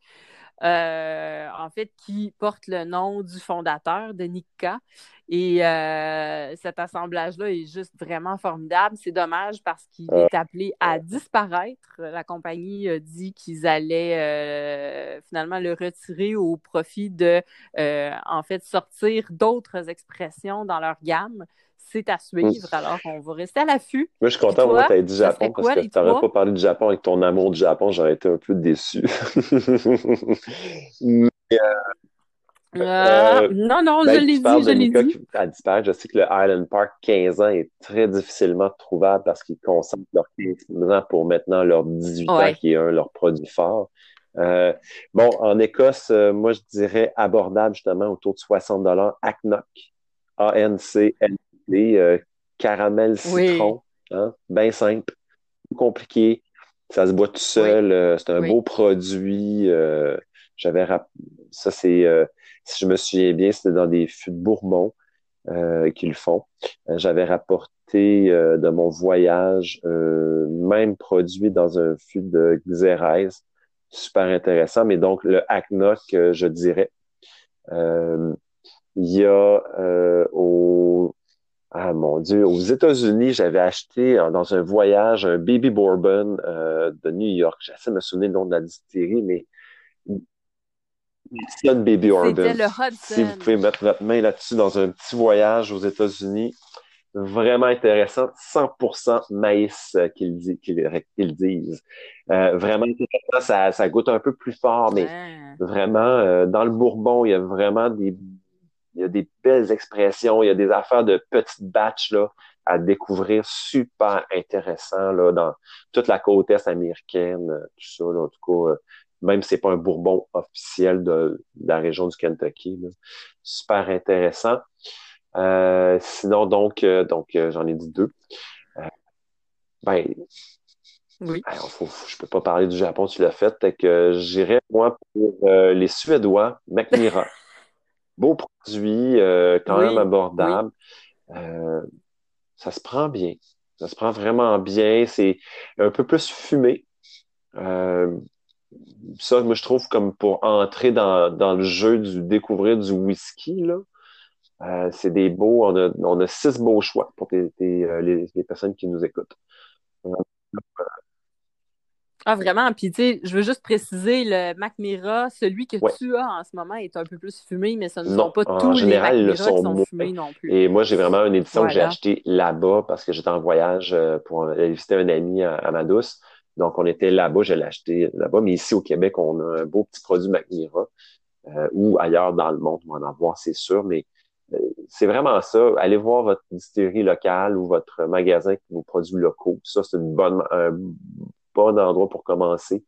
[0.61, 4.79] En fait, qui porte le nom du fondateur de Nikka.
[5.31, 8.97] Et euh, cet assemblage-là est juste vraiment formidable.
[8.97, 11.87] C'est dommage parce qu'il est appelé à disparaître.
[11.99, 17.43] La compagnie a dit qu'ils allaient euh, finalement le retirer au profit de,
[17.77, 21.45] euh, en fait, sortir d'autres expressions dans leur gamme.
[21.77, 22.67] C'est à suivre.
[22.71, 24.09] Alors, on va rester à l'affût.
[24.21, 26.53] Moi, je suis content que tu aies dit Japon parce que tu n'aurais pas parlé
[26.53, 27.91] du Japon avec ton amour du Japon.
[27.91, 29.03] J'aurais été un peu déçu.
[31.01, 31.29] Mais,
[32.77, 35.17] euh, non, non, je l'ai dit, je l'ai dit.
[35.33, 39.43] À disparaître, je sais que le Island Park 15 ans est très difficilement trouvable parce
[39.43, 43.47] qu'ils concentrent leurs 15 ans pour maintenant leur 18 ans, qui est un leur produit
[43.47, 43.89] fort.
[44.37, 44.71] Euh,
[45.13, 49.17] bon, en Écosse, euh, moi, je dirais abordable justement autour de 60 dollars.
[49.23, 49.65] Acnoc,
[50.37, 52.21] A-N-C-L-D,
[52.59, 55.15] caramel citron, hein, bien simple,
[55.75, 56.43] compliqué.
[56.91, 58.17] Ça se boit tout seul.
[58.19, 59.67] c'est un beau produit.
[60.55, 60.87] J'avais
[61.51, 62.05] ça, c'est
[62.69, 64.93] si je me souviens bien, c'était dans des fûts de Bourbon
[65.49, 66.43] euh, qu'ils font.
[66.89, 73.43] Euh, j'avais rapporté euh, de mon voyage même produit dans un fût de Xérès.
[73.89, 74.85] Super intéressant.
[74.85, 76.91] Mais donc, le Hacknock, je dirais.
[77.71, 78.35] il
[78.95, 79.61] y a
[80.31, 81.15] au
[81.71, 87.27] ah mon Dieu, aux États-Unis, j'avais acheté dans un voyage un Baby Bourbon de New
[87.27, 87.57] York.
[87.61, 89.45] J'essaie de me souvenir le nom de la distillerie, mais
[91.63, 92.53] Baby Orban.
[92.93, 96.53] Si vous pouvez mettre votre main là-dessus dans un petit voyage aux États-Unis,
[97.13, 98.29] vraiment intéressant.
[98.53, 101.83] 100% maïs euh, qu'ils disent.
[102.31, 103.41] Euh, vraiment intéressant.
[103.41, 105.07] Ça, ça goûte un peu plus fort, mais
[105.59, 108.15] vraiment, euh, dans le Bourbon, il y a vraiment des,
[108.95, 110.43] il y a des belles expressions.
[110.43, 112.31] Il y a des affaires de petites batches là,
[112.65, 115.53] à découvrir super intéressant là, dans
[115.91, 118.03] toute la côte est américaine, tout ça.
[118.05, 118.75] Là, en tout cas,
[119.21, 122.79] même si c'est pas un Bourbon officiel de, la région du Kentucky.
[123.43, 124.59] Super intéressant.
[125.35, 128.11] Euh, sinon, donc, euh, donc euh, j'en ai dit deux.
[129.83, 130.05] ben,
[131.21, 131.41] oui.
[131.69, 133.53] Faut, je peux pas parler du Japon, tu l'as fait.
[133.59, 137.27] Fait que j'irais, moi, pour les Suédois, McMira.
[138.17, 139.15] Beau produit,
[139.65, 140.71] quand même abordable.
[142.55, 143.33] ça se prend bien.
[143.77, 145.05] Ça se prend vraiment bien.
[145.07, 145.39] C'est
[145.77, 146.85] un peu plus fumé.
[147.55, 148.17] Euh,
[149.19, 153.61] ça, moi, je trouve comme pour entrer dans, dans le jeu du découvrir du whisky,
[153.61, 153.77] là,
[154.61, 158.43] euh, c'est des beaux, on a, on a six beaux choix pour euh, les, les,
[158.43, 159.35] personnes qui nous écoutent.
[162.25, 162.71] Ah, vraiment?
[162.73, 166.53] Puis, tu sais, je veux juste préciser, le Macmira, celui que tu as en ce
[166.53, 169.51] moment est un peu plus fumé, mais ce ne sont pas tous général, les Macmira
[169.51, 170.51] qui sont fumés non plus.
[170.51, 173.93] Et moi, j'ai vraiment une édition que j'ai achetée là-bas parce que j'étais en voyage
[173.93, 176.19] euh, pour visiter un ami à, à Madouce.
[176.59, 178.41] Donc, on était là-bas, je l'ai acheté là-bas.
[178.41, 180.87] Mais ici, au Québec, on a un beau petit produit Macmira.
[181.47, 183.85] Euh, ou ailleurs dans le monde, on va en avoir, c'est sûr.
[183.85, 184.05] Mais
[184.53, 184.57] euh,
[184.89, 185.71] c'est vraiment ça.
[185.77, 189.59] Allez voir votre distillerie locale ou votre magasin qui vos produits locaux.
[189.63, 190.77] Ça, c'est une bonne, un
[191.55, 192.83] bon endroit pour commencer.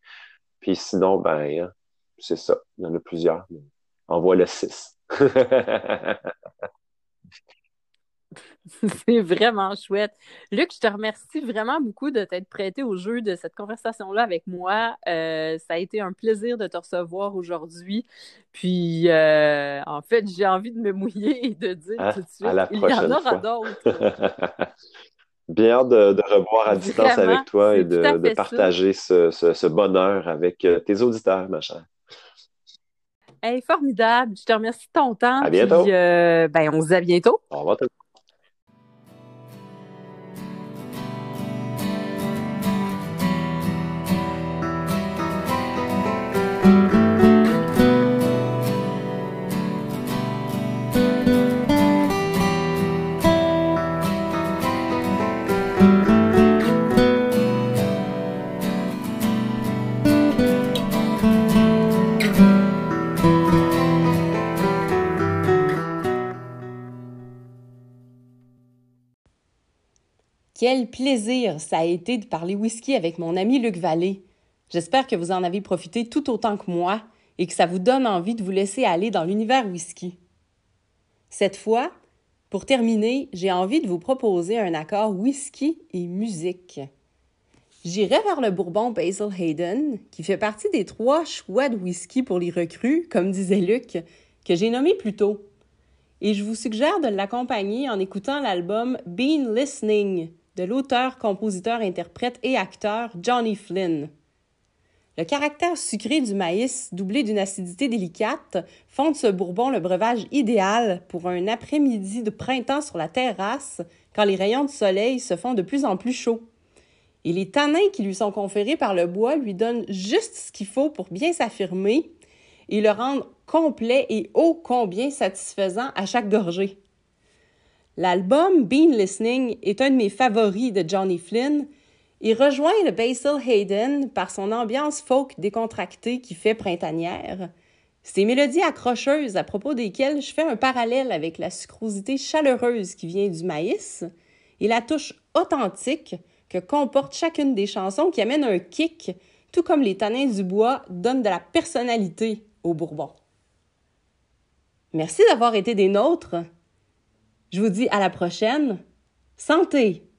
[0.60, 1.72] Puis sinon, ben, hein,
[2.18, 2.60] c'est ça.
[2.78, 3.48] Il y en a plusieurs.
[4.10, 5.00] Envoie le 6.
[9.06, 10.14] C'est vraiment chouette.
[10.52, 14.44] Luc, je te remercie vraiment beaucoup de t'être prêté au jeu de cette conversation-là avec
[14.48, 14.96] moi.
[15.08, 18.06] Euh, ça a été un plaisir de te recevoir aujourd'hui.
[18.52, 22.14] Puis, euh, en fait, j'ai envie de me mouiller et de dire hein?
[22.14, 23.82] tout de suite, il y en aura d'autres.
[25.48, 30.80] Bien hâte de, revoir à distance avec toi et de, partager ce, bonheur avec euh,
[30.80, 31.84] tes auditeurs, ma chère.
[33.44, 34.34] Hey, formidable.
[34.38, 35.42] Je te remercie de ton temps.
[35.42, 35.84] À bientôt.
[35.84, 37.42] ben, on se dit à bientôt.
[37.50, 37.78] Au revoir.
[70.62, 74.22] Quel plaisir ça a été de parler whisky avec mon ami Luc Vallée.
[74.70, 77.02] J'espère que vous en avez profité tout autant que moi
[77.40, 80.20] et que ça vous donne envie de vous laisser aller dans l'univers whisky.
[81.32, 81.92] Cette fois,
[82.52, 86.80] pour terminer, j'ai envie de vous proposer un accord whisky et musique.
[87.84, 92.38] J'irai vers le Bourbon Basil Hayden, qui fait partie des trois choix de whisky pour
[92.38, 93.98] les recrues, comme disait Luc,
[94.46, 95.44] que j'ai nommé plus tôt.
[96.22, 102.40] Et je vous suggère de l'accompagner en écoutant l'album Been Listening de l'auteur, compositeur, interprète
[102.44, 104.10] et acteur Johnny Flynn.
[105.18, 110.26] Le caractère sucré du maïs, doublé d'une acidité délicate, font de ce bourbon le breuvage
[110.32, 113.82] idéal pour un après-midi de printemps sur la terrasse
[114.16, 116.42] quand les rayons de soleil se font de plus en plus chauds.
[117.24, 120.68] Et les tanins qui lui sont conférés par le bois lui donnent juste ce qu'il
[120.68, 122.12] faut pour bien s'affirmer
[122.70, 126.78] et le rendre complet et ô combien satisfaisant à chaque gorgée.
[128.02, 131.68] L'album Bean Listening est un de mes favoris de Johnny Flynn
[132.22, 137.52] et rejoint le Basil Hayden par son ambiance folk décontractée qui fait printanière,
[138.02, 143.06] ses mélodies accrocheuses à propos desquelles je fais un parallèle avec la sucrosité chaleureuse qui
[143.06, 144.04] vient du maïs
[144.60, 146.16] et la touche authentique
[146.50, 149.12] que comporte chacune des chansons qui amène un kick,
[149.52, 153.12] tout comme les tanins du bois donnent de la personnalité au Bourbon.
[154.92, 156.38] Merci d'avoir été des nôtres.
[157.52, 158.80] Je vous dis à la prochaine.
[159.36, 160.11] Santé!